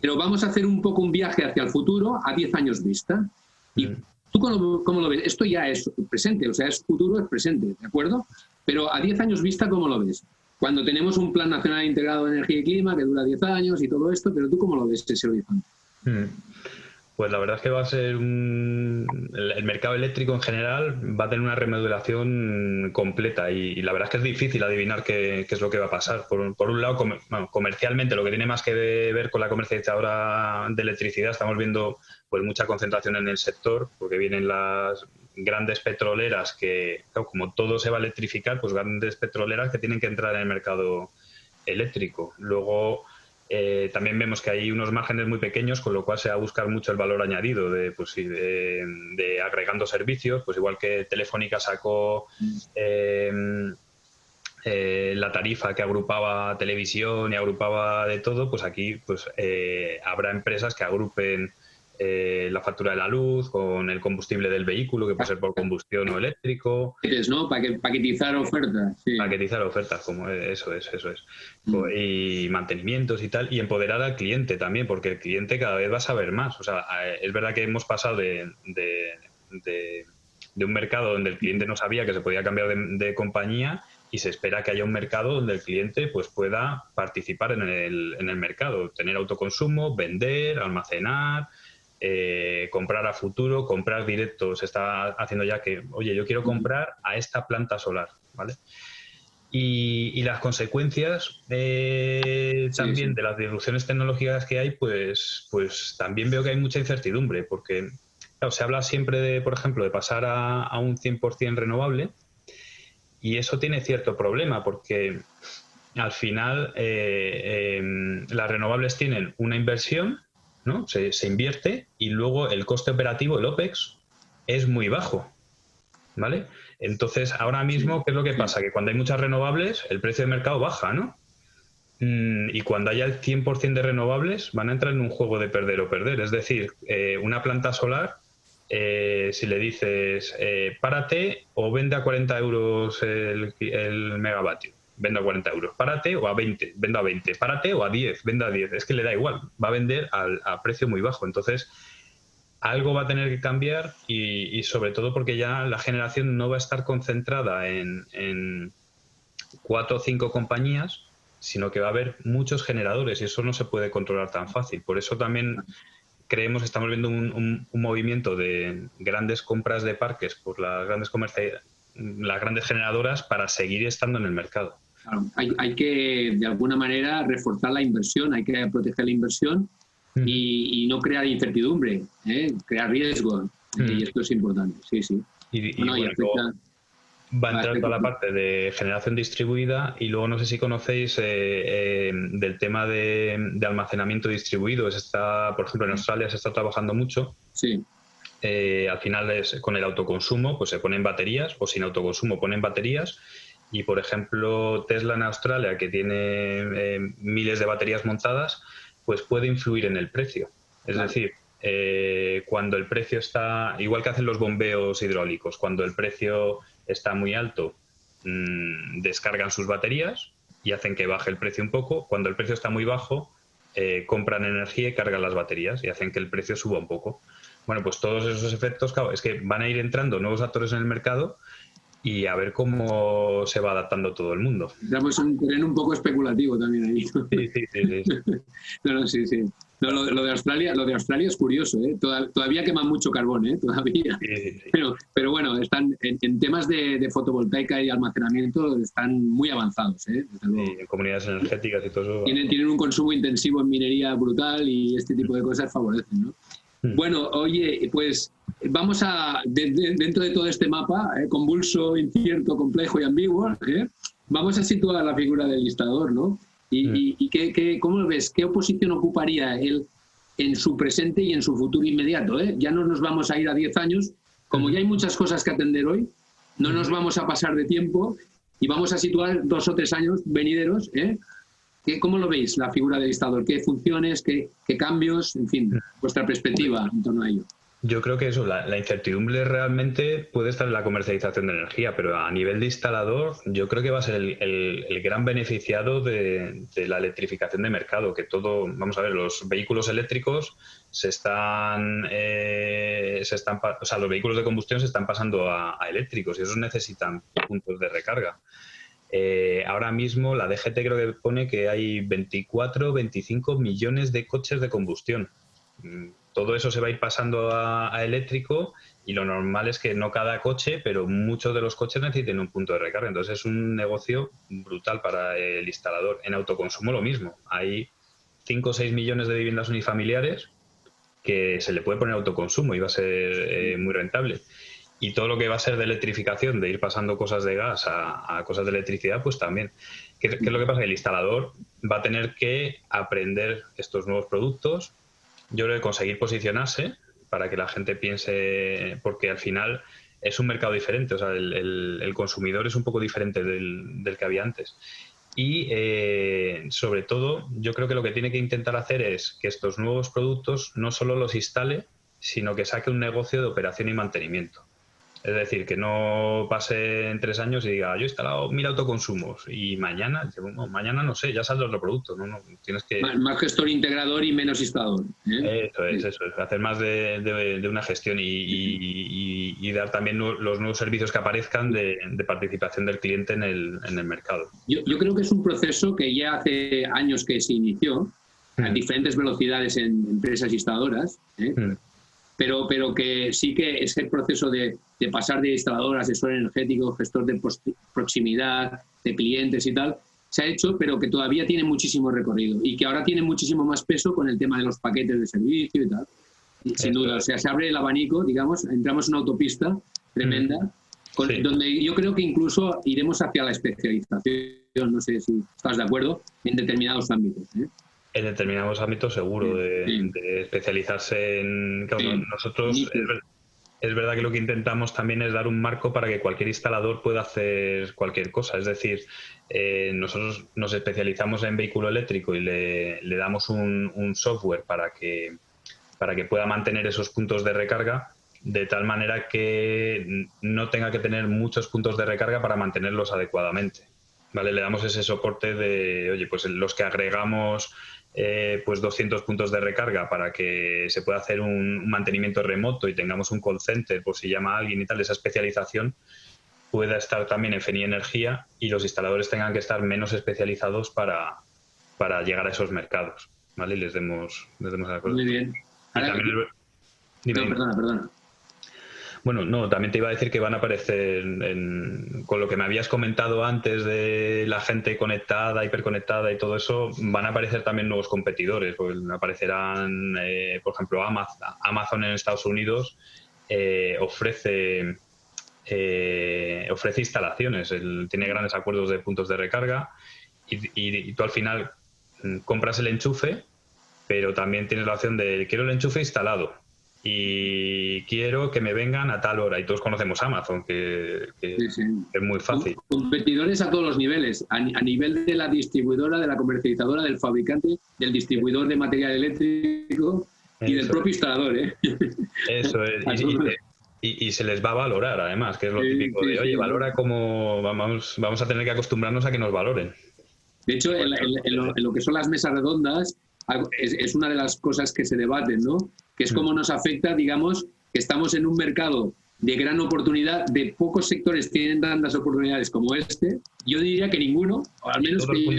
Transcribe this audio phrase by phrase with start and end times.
[0.00, 3.26] Pero vamos a hacer un poco un viaje hacia el futuro a 10 años vista.
[3.74, 3.96] ¿Y mm.
[4.30, 5.22] tú cómo, cómo, lo ves?
[5.24, 8.26] Esto ya es presente, o sea, es futuro, es presente, ¿de acuerdo?
[8.64, 10.22] Pero a 10 años vista, ¿cómo lo ves?
[10.58, 13.88] Cuando tenemos un Plan Nacional Integrado de Energía y Clima que dura 10 años y
[13.88, 15.66] todo esto, pero tú cómo lo ves ese horizonte?
[17.20, 19.28] Pues la verdad es que va a ser un...
[19.34, 24.10] El, mercado eléctrico en general va a tener una remodelación completa y, la verdad es
[24.12, 26.24] que es difícil adivinar qué, es lo que va a pasar.
[26.30, 26.96] Por, un lado,
[27.50, 31.98] comercialmente, lo que tiene más que ver con la comercializadora de electricidad, estamos viendo
[32.30, 35.04] pues mucha concentración en el sector, porque vienen las
[35.36, 40.06] grandes petroleras que, como todo se va a electrificar, pues grandes petroleras que tienen que
[40.06, 41.10] entrar en el mercado
[41.66, 42.32] eléctrico.
[42.38, 43.04] Luego
[43.52, 46.38] eh, también vemos que hay unos márgenes muy pequeños, con lo cual se va a
[46.38, 52.28] buscar mucho el valor añadido de, pues, de, agregando servicios, pues igual que Telefónica sacó
[52.76, 53.32] eh,
[54.64, 59.28] eh, la tarifa que agrupaba televisión y agrupaba de todo, pues aquí pues
[60.04, 61.52] habrá empresas que agrupen
[62.02, 65.52] eh, la factura de la luz, con el combustible del vehículo, que puede ser por
[65.52, 66.96] combustión o eléctrico.
[67.28, 67.46] ¿no?
[67.46, 69.04] Paquetizar ofertas.
[69.18, 71.22] Paquetizar ofertas, como eso es, eso es.
[71.66, 71.84] Mm.
[71.94, 75.98] Y mantenimientos y tal, y empoderar al cliente también, porque el cliente cada vez va
[75.98, 76.58] a saber más.
[76.58, 76.86] O sea,
[77.20, 80.06] es verdad que hemos pasado de, de,
[80.56, 84.30] un mercado donde el cliente no sabía que se podía cambiar de, compañía y se
[84.30, 88.36] espera que haya un mercado donde el cliente pues pueda participar en el, en el
[88.36, 91.48] mercado, tener autoconsumo, vender, almacenar,
[92.00, 94.56] eh, comprar a futuro, comprar directo.
[94.56, 98.54] Se está haciendo ya que, oye, yo quiero comprar a esta planta solar, ¿vale?
[99.52, 106.42] Y, las consecuencias eh, también de las disrupciones tecnológicas que hay, pues, pues también veo
[106.42, 107.88] que hay mucha incertidumbre, porque
[108.48, 112.10] se habla siempre, de, por ejemplo, de pasar a, un 100% renovable,
[113.20, 115.20] y eso tiene cierto problema, porque
[115.96, 120.20] al final eh, em, las renovables tienen una inversión
[120.64, 120.86] ¿no?
[120.88, 123.96] Se, invierte y luego el coste operativo, el OPEX,
[124.46, 125.30] es muy bajo.
[126.16, 126.46] ¿Vale?
[126.80, 128.60] Entonces, ahora mismo, ¿qué es lo que pasa?
[128.60, 131.16] Que cuando hay muchas renovables, el precio de mercado baja, ¿no?
[132.00, 135.48] Mm, y cuando haya el 100% de renovables, van a entrar en un juego de
[135.48, 136.20] perder o perder.
[136.20, 138.16] Es decir, eh, una planta solar,
[138.70, 143.52] eh, si le dices, eh, párate o vende a 40 euros el,
[144.18, 147.90] megavatio, vende a 40 euros, párate o a 20, vende a 20, párate o a
[147.90, 148.72] 10, vende a 10.
[148.74, 151.26] Es que le da igual, va a vender a precio muy bajo.
[151.26, 151.68] Entonces,
[152.60, 156.56] algo va a tener que cambiar y, sobre todo porque ya la generación no va
[156.56, 158.72] a estar concentrada en, en
[159.62, 161.06] cuatro o cinco compañías,
[161.38, 164.82] sino que va a haber muchos generadores y eso no se puede controlar tan fácil.
[164.82, 165.64] Por eso también
[166.28, 171.10] creemos que estamos viendo un, movimiento de grandes compras de parques por las grandes
[171.94, 174.78] las grandes generadoras para seguir estando en el mercado.
[175.36, 179.68] Hay, hay, que, de alguna manera, reforzar la inversión, hay que proteger la inversión
[180.26, 182.52] y, no crear incertidumbre, ¿eh?
[182.66, 183.48] crear riesgo.
[183.78, 185.22] Y esto es importante, sí, sí.
[185.52, 185.82] Y,
[187.32, 191.16] va a entrar toda la parte de generación distribuida y luego no sé si conocéis
[191.18, 194.90] eh, eh, del tema de, almacenamiento distribuido.
[194.90, 197.36] Se está, por ejemplo, en Australia se está trabajando mucho.
[197.52, 197.84] Sí.
[198.42, 203.20] al final es con el autoconsumo, pues se ponen baterías o sin autoconsumo ponen baterías
[203.72, 208.62] y por ejemplo Tesla en Australia que tiene miles de baterías montadas
[209.04, 210.50] pues puede influir en el precio.
[210.86, 215.94] Es decir, eh, cuando el precio está, igual que hacen los bombeos hidráulicos, cuando el
[215.94, 217.74] precio está muy alto,
[218.24, 222.06] mm, descargan sus baterías y hacen que baje el precio un poco.
[222.08, 223.32] Cuando el precio está muy bajo,
[223.74, 227.20] eh, compran energía y cargan las baterías y hacen que el precio suba un poco.
[227.66, 230.78] Bueno, pues todos esos efectos, claro, es que van a ir entrando nuevos actores en
[230.78, 231.38] el mercado
[232.02, 234.72] y a ver cómo se va adaptando todo el mundo.
[234.82, 237.02] En un terreno un poco especulativo también ahí.
[237.02, 238.12] Sí, sí, sí.
[238.84, 239.44] no, no, sí, sí.
[239.80, 241.98] lo, de Australia, lo de Australia es curioso, ¿eh?
[242.00, 243.58] todavía queman mucho carbón, ¿eh?
[243.58, 244.18] Todavía.
[244.72, 250.26] Pero, pero bueno, están en, temas de, fotovoltaica y almacenamiento están muy avanzados, ¿eh?
[250.42, 252.24] en comunidades energéticas y todo eso.
[252.24, 256.34] Tienen, tienen un consumo intensivo en minería brutal y este tipo de cosas favorecen, ¿no?
[256.82, 256.96] Hmm.
[256.96, 258.32] Bueno, oye, pues
[258.64, 263.86] vamos a, dentro de todo este mapa, eh, convulso, incierto, complejo y ambiguo, eh,
[264.28, 266.38] vamos a situar la figura del listador, ¿no?
[266.70, 267.28] ¿Y, hmm.
[267.30, 268.30] qué, cómo lo ves?
[268.30, 269.86] ¿Qué oposición ocuparía él
[270.38, 272.38] en su presente y en su futuro inmediato?
[272.38, 272.54] Eh?
[272.58, 274.12] Ya no nos vamos a ir a 10 años,
[274.48, 274.72] como hmm.
[274.72, 276.08] ya hay muchas cosas que atender hoy,
[276.58, 278.16] no nos vamos a pasar de tiempo
[278.60, 281.18] y vamos a situar dos o tres años venideros, ¿eh?
[282.00, 283.44] ¿Cómo lo veis la figura del listador?
[283.44, 287.44] ¿Qué funciones, qué, cambios, en fin, vuestra perspectiva en torno a ello?
[287.82, 292.14] Yo creo que eso, la, incertidumbre realmente puede estar en la comercialización de energía, pero
[292.18, 296.98] a nivel de instalador yo creo que va a ser el, gran beneficiado de, la
[296.98, 300.58] electrificación de mercado, que todo, vamos a ver, los vehículos eléctricos
[300.90, 305.82] se están, eh, se están o sea, los vehículos de combustión se están pasando a,
[305.82, 308.38] a eléctricos y esos necesitan puntos de recarga.
[309.12, 314.60] Eh, ahora mismo la DGT creo que pone que hay 24, 25 millones de coches
[314.60, 315.30] de combustión.
[315.82, 318.72] Mm, todo eso se va a ir pasando a, eléctrico
[319.04, 322.52] y lo normal es que no cada coche, pero muchos de los coches necesiten un
[322.52, 323.08] punto de recarga.
[323.08, 326.20] Entonces es un negocio brutal para el instalador.
[326.22, 327.36] En autoconsumo lo mismo.
[327.46, 327.88] Hay
[328.44, 330.50] 5 o 6 millones de viviendas unifamiliares
[331.24, 334.40] que se le puede poner autoconsumo y va a ser eh, muy rentable
[335.00, 337.86] y todo lo que va a ser de electrificación, de ir pasando cosas de gas
[337.88, 339.72] a, cosas de electricidad, pues también.
[340.20, 340.84] ¿Qué, es lo que pasa?
[340.84, 341.52] El instalador
[341.90, 344.92] va a tener que aprender estos nuevos productos,
[345.48, 346.94] yo creo que conseguir posicionarse
[347.30, 349.82] para que la gente piense, porque al final
[350.20, 354.42] es un mercado diferente, o sea, el, consumidor es un poco diferente del, que había
[354.42, 354.76] antes.
[355.34, 359.48] Y eh, sobre todo, yo creo que lo que tiene que intentar hacer es que
[359.48, 361.86] estos nuevos productos no solo los instale,
[362.18, 364.66] sino que saque un negocio de operación y mantenimiento.
[365.22, 369.44] Es decir, que no pase en tres años y diga, yo he instalado mil autoconsumos
[369.48, 370.30] y mañana,
[370.70, 372.16] mañana no sé, ya saldrá otro producto.
[372.16, 373.02] No, no, tienes que...
[373.02, 375.04] Más, gestor integrador y menos instalador.
[375.26, 375.70] ¿eh?
[375.70, 381.12] Eso es, eso es, hacer más de, una gestión y, dar también los nuevos servicios
[381.12, 384.48] que aparezcan de, participación del cliente en el, en el mercado.
[384.66, 388.10] Yo, yo, creo que es un proceso que ya hace años que se inició
[388.56, 391.18] a diferentes velocidades en empresas instaladoras.
[391.38, 391.54] ¿eh?
[392.40, 394.78] Pero, pero que sí que es el proceso de,
[395.12, 397.38] pasar de instalador a asesor energético, gestor de
[397.92, 399.98] proximidad, de clientes y tal,
[400.30, 403.84] se ha hecho, pero que todavía tiene muchísimo recorrido y que ahora tiene muchísimo más
[403.84, 406.06] peso con el tema de los paquetes de servicio y tal.
[406.76, 409.78] sin duda, o sea, se abre el abanico, digamos, entramos en una autopista
[410.14, 410.56] tremenda,
[411.18, 411.42] mm.
[411.42, 416.22] donde yo creo que incluso iremos hacia la especialización, no sé si estás de acuerdo,
[416.44, 417.54] en determinados ámbitos.
[417.56, 417.68] ¿eh?
[418.12, 421.86] En determinados ámbitos seguro, de, especializarse en...
[421.86, 422.90] nosotros...
[423.80, 427.02] es verdad que lo que intentamos también es dar un marco para que cualquier instalador
[427.02, 428.58] pueda hacer cualquier cosa.
[428.58, 429.00] Es decir,
[429.48, 435.36] eh, nosotros nos especializamos en vehículo eléctrico y le, damos un, software para que,
[435.98, 438.10] para que pueda mantener esos puntos de recarga
[438.42, 443.80] de tal manera que no tenga que tener muchos puntos de recarga para mantenerlos adecuadamente.
[444.32, 444.52] ¿Vale?
[444.52, 447.74] Le damos ese soporte de, oye, pues los que agregamos
[448.14, 452.94] eh, pues 200 puntos de recarga para que se pueda hacer un, mantenimiento remoto y
[452.94, 455.94] tengamos un call center por si llama a alguien y tal, esa especialización
[456.70, 461.36] pueda estar también en FENI Energía y los instaladores tengan que estar menos especializados para,
[461.98, 463.28] para llegar a esos mercados.
[463.56, 463.76] ¿vale?
[463.76, 465.52] Y les demos, les demos Muy bien.
[465.92, 468.10] perdona, perdona.
[469.22, 471.22] Bueno, no, también te iba a decir que van a aparecer,
[472.24, 476.90] con lo que me habías comentado antes de la gente conectada, hiperconectada y todo eso,
[476.98, 478.74] van a aparecer también nuevos competidores.
[478.76, 482.96] Pues aparecerán, eh, por ejemplo, Amazon, en Estados Unidos
[483.50, 484.96] eh, ofrece,
[485.66, 487.74] eh, ofrece instalaciones,
[488.08, 489.90] tiene grandes acuerdos de puntos de recarga
[490.48, 491.70] y tú al final
[492.22, 493.44] mm, compras el enchufe,
[494.08, 496.59] pero también tienes la opción de quiero el enchufe instalado
[497.02, 499.58] y quiero que me vengan a tal hora.
[499.58, 501.78] Y todos conocemos Amazon, que, es
[502.20, 502.76] muy fácil.
[502.88, 507.78] Competidores a todos los niveles, a, nivel de la distribuidora, de la comercializadora, del fabricante,
[507.98, 510.26] del distribuidor de material eléctrico
[510.60, 511.56] y del propio instalador.
[511.56, 511.74] ¿eh?
[512.48, 513.04] Eso es.
[514.02, 517.60] Y, se les va a valorar, además, que es lo típico de, oye, valora como
[517.60, 519.92] vamos, vamos a tener que acostumbrarnos a que nos valoren.
[520.66, 521.10] De hecho, en,
[521.54, 523.18] lo, que son las mesas redondas,
[523.78, 525.76] es, es, una de las cosas que se debaten, ¿no?
[526.20, 530.74] Que es como nos afecta, digamos, que estamos en un mercado de gran oportunidad, de
[530.76, 533.40] pocos sectores tienen tantas oportunidades como este.
[533.64, 535.56] Yo diría que ninguno, o al menos que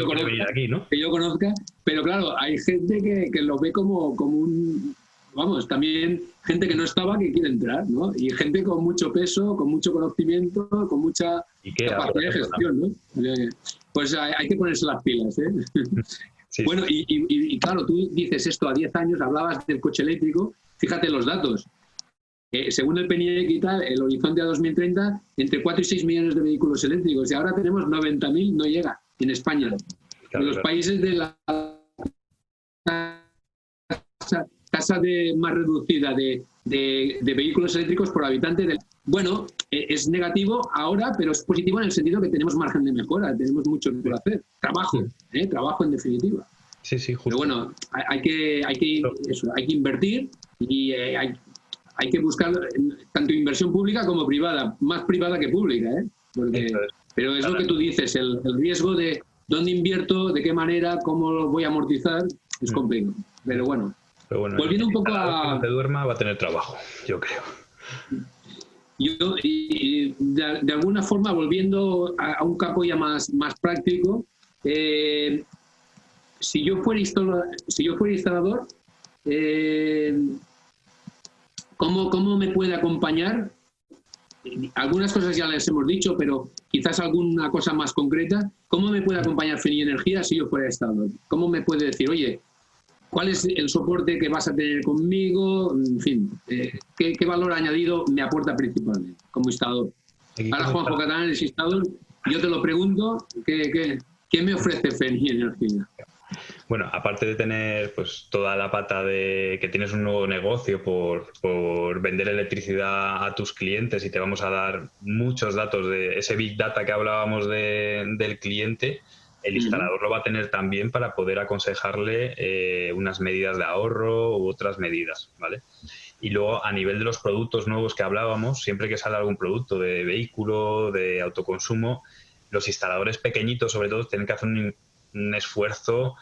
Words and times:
yo, 1.00 1.10
conozca, 1.10 1.52
pero 1.84 2.04
claro, 2.04 2.40
hay 2.40 2.60
gente 2.60 3.30
que, 3.34 3.42
lo 3.42 3.58
ve 3.58 3.72
como, 3.72 4.16
como 4.16 4.38
un, 4.38 4.96
vamos, 5.34 5.68
también 5.68 6.22
gente 6.44 6.68
que 6.68 6.76
no 6.76 6.84
estaba 6.84 7.18
que 7.18 7.32
quiere 7.32 7.50
entrar, 7.50 7.90
¿no? 7.90 8.12
Y 8.16 8.30
gente 8.30 8.62
con 8.62 8.84
mucho 8.84 9.12
peso, 9.12 9.56
con 9.56 9.68
mucho 9.68 9.92
conocimiento, 9.92 10.70
con 10.88 11.02
mucha 11.02 11.44
capacidad 11.90 12.22
de 12.22 12.32
gestión, 12.34 12.80
¿no? 12.82 12.88
Pues 13.94 14.14
hay, 14.14 14.48
que 14.48 14.56
ponerse 14.56 14.86
las 14.86 15.02
pilas, 15.02 15.40
¿eh? 15.40 15.52
bueno, 16.66 16.84
y, 16.88 17.60
claro, 17.60 17.86
tú 17.86 18.10
dices 18.12 18.48
esto 18.48 18.68
a 18.68 18.74
10 18.74 18.96
años, 18.96 19.22
hablabas 19.22 19.66
del 19.66 19.80
coche 19.80 20.04
eléctrico, 20.04 20.54
fíjate 20.78 21.10
los 21.10 21.26
datos. 21.26 21.66
Eh, 22.54 22.70
según 22.70 22.98
el 22.98 23.08
PNIEC 23.08 23.50
y 23.50 23.60
tal, 23.62 23.82
el 23.82 24.02
horizonte 24.02 24.42
a 24.42 24.46
2030, 24.46 25.22
entre 25.38 25.64
4 25.64 25.82
y 25.82 25.86
6 25.86 26.06
millones 26.06 26.36
de 26.36 26.42
vehículos 26.42 26.84
eléctricos. 26.84 27.32
Y 27.32 27.34
ahora 27.34 27.56
tenemos 27.56 27.86
90.000, 27.86 28.54
no 28.54 28.66
llega 28.66 29.00
en 29.20 29.30
España. 29.30 29.74
en 30.34 30.46
los 30.46 30.58
países 30.60 31.02
de 31.02 31.12
la 31.12 31.38
tasa, 34.72 35.00
de, 35.00 35.36
más 35.38 35.54
reducida 35.54 36.14
de, 36.14 36.44
vehículos 37.22 37.76
eléctricos 37.76 38.10
por 38.10 38.26
habitante. 38.26 38.66
De, 38.66 38.78
bueno, 39.06 39.48
e, 39.70 39.94
es 39.94 40.08
negativo 40.08 40.62
ahora, 40.74 41.12
pero 41.18 41.32
es 41.32 41.44
positivo 41.44 41.80
en 41.80 41.86
el 41.86 41.92
sentido 41.92 42.22
que 42.22 42.30
tenemos 42.30 42.56
margen 42.56 42.84
de 42.86 42.94
mejora, 42.94 43.36
tenemos 43.36 43.68
mucho 43.68 43.92
por 44.02 44.14
hacer. 44.16 44.44
Trabajo, 44.60 45.04
¿eh? 45.34 45.48
trabajo 45.48 45.84
en 45.84 45.92
definitiva. 45.92 46.48
Sí, 46.82 46.98
sí, 46.98 47.14
justo. 47.14 47.30
Pero 47.30 47.38
bueno, 47.38 47.74
hay, 48.10 48.22
que, 48.22 48.62
hay, 48.66 48.76
que, 48.76 49.02
hay 49.56 49.68
que 49.68 49.74
invertir 49.74 50.30
y 50.60 50.92
eh, 50.94 51.18
hay, 51.18 51.34
hay, 51.96 52.10
que 52.10 52.20
buscar 52.20 52.54
tanto 53.12 53.34
inversión 53.34 53.72
pública 53.72 54.06
como 54.06 54.26
privada, 54.26 54.76
más 54.80 55.04
privada 55.04 55.38
que 55.38 55.50
pública. 55.50 55.90
¿eh? 55.92 56.08
pero 57.14 57.36
es 57.36 57.46
lo 57.46 57.58
que 57.58 57.66
tú 57.66 57.78
dices, 57.78 58.16
el, 58.16 58.42
riesgo 58.56 58.96
de 58.96 59.22
dónde 59.48 59.72
invierto, 59.72 60.32
de 60.32 60.42
qué 60.42 60.54
manera, 60.54 60.98
cómo 61.04 61.32
lo 61.32 61.50
voy 61.50 61.66
a 61.66 61.68
amortizar, 61.68 62.24
es 62.62 62.72
mm. 62.72 62.74
complejo. 62.74 63.14
Pero 63.46 63.66
bueno, 63.66 63.94
volviendo 64.38 64.88
un 64.88 64.94
poco 64.94 65.12
a... 65.14 65.60
Que 65.62 65.68
duerma 65.68 66.06
va 66.06 66.14
a 66.14 66.16
tener 66.16 66.38
trabajo, 66.38 66.78
yo 67.08 67.20
creo. 67.20 67.42
Yo, 68.98 69.36
y, 69.42 70.14
de, 70.20 70.74
alguna 70.74 71.02
forma, 71.02 71.32
volviendo 71.32 72.14
a, 72.18 72.44
un 72.44 72.58
campo 72.58 72.84
ya 72.84 72.96
más, 72.96 73.34
más 73.34 73.60
práctico, 73.60 74.26
eh, 74.64 75.44
si, 76.40 76.64
yo 76.64 76.78
fuera 76.84 77.00
instalador, 77.00 77.46
si 77.68 77.86
yo 77.86 77.98
fuera 77.98 78.14
instalador, 78.14 78.68
eh, 79.26 80.18
¿cómo, 81.78 82.10
¿cómo 82.10 82.38
me 82.38 82.50
puede 82.50 82.76
acompañar? 82.76 83.52
Algunas 84.76 85.14
cosas 85.14 85.36
ya 85.36 85.48
les 85.48 85.68
hemos 85.68 85.86
dicho, 85.88 86.16
pero 86.18 86.50
quizás 86.70 87.00
alguna 87.00 87.50
cosa 87.50 87.74
más 87.74 87.94
concreta. 87.94 88.52
¿Cómo 88.68 88.90
me 88.90 89.02
puede 89.02 89.20
acompañar 89.20 89.60
Feni 89.60 89.82
Energía 89.82 90.24
si 90.24 90.38
yo 90.38 90.48
fuera 90.48 90.68
instalador? 90.68 91.10
¿Cómo 91.28 91.48
me 91.48 91.62
puede 91.62 91.88
decir, 91.88 92.10
oye, 92.10 92.40
cuál 93.12 93.28
es 93.28 93.46
el 93.46 93.70
soporte 93.70 94.18
que 94.18 94.30
vas 94.30 94.48
a 94.48 94.56
tener 94.56 94.82
conmigo, 94.84 95.76
en 95.76 96.00
fin, 96.00 96.32
eh, 96.48 96.72
¿qué, 96.98 97.26
valor 97.26 97.52
añadido 97.54 98.06
me 98.12 98.22
aporta 98.22 98.56
principalmente 98.56 99.24
como 99.32 99.50
instalador. 99.50 99.92
Ahora 100.52 100.66
Juanjo 100.66 100.98
Catalán 100.98 101.30
es 101.30 101.42
instalador, 101.42 101.84
yo 102.32 102.40
te 102.40 102.48
lo 102.48 102.62
pregunto, 102.62 103.28
¿qué, 103.46 104.00
qué, 104.30 104.42
me 104.42 104.54
ofrece 104.54 104.92
FENI 104.92 105.30
Energía? 105.30 105.88
Bueno, 106.70 106.90
aparte 106.94 107.26
de 107.26 107.36
tener 107.36 107.94
pues 107.94 108.28
toda 108.32 108.56
la 108.56 108.72
pata 108.72 109.04
de 109.04 109.58
que 109.60 109.68
tienes 109.68 109.92
un 109.92 110.04
nuevo 110.04 110.26
negocio 110.26 110.82
por, 110.82 111.34
por, 111.42 112.02
vender 112.02 112.30
electricidad 112.30 113.26
a 113.26 113.36
tus 113.36 113.52
clientes 113.52 114.06
y 114.06 114.10
te 114.10 114.20
vamos 114.20 114.42
a 114.42 114.50
dar 114.50 114.90
muchos 115.02 115.56
datos 115.56 115.90
de 115.90 116.18
ese 116.18 116.38
big 116.38 116.56
data 116.56 116.86
que 116.86 116.94
hablábamos 116.94 117.50
de, 117.50 118.06
del 118.18 118.40
cliente, 118.40 119.02
el 119.44 119.56
instalador 119.56 120.02
lo 120.02 120.10
va 120.10 120.20
a 120.20 120.24
tener 120.24 120.50
también 120.50 120.92
para 120.92 121.16
poder 121.16 121.40
aconsejarle 121.40 122.36
eh, 122.38 122.94
unas 122.94 123.20
medidas 123.20 123.58
de 123.58 123.64
ahorro 123.64 124.38
u 124.38 124.48
otras 124.48 124.78
medidas, 124.78 125.34
¿vale? 125.40 125.62
Y 126.20 126.30
luego, 126.30 126.64
a 126.64 126.72
nivel 126.72 127.00
de 127.00 127.06
los 127.06 127.18
productos 127.18 127.68
nuevos 127.68 127.96
que 127.96 128.04
hablábamos, 128.04 128.62
siempre 128.62 128.88
que 128.88 128.98
sale 128.98 129.18
algún 129.18 129.38
producto 129.38 129.80
de 129.80 130.04
vehículo, 130.04 130.92
de 130.92 131.22
autoconsumo, 131.22 132.04
los 132.52 132.68
instaladores 132.68 133.18
pequeñitos, 133.18 133.72
sobre 133.72 133.90
todo, 133.90 134.06
tienen 134.06 134.28
que 134.28 134.34
hacer 134.34 134.50
un, 134.50 134.76
esfuerzo 135.36 136.16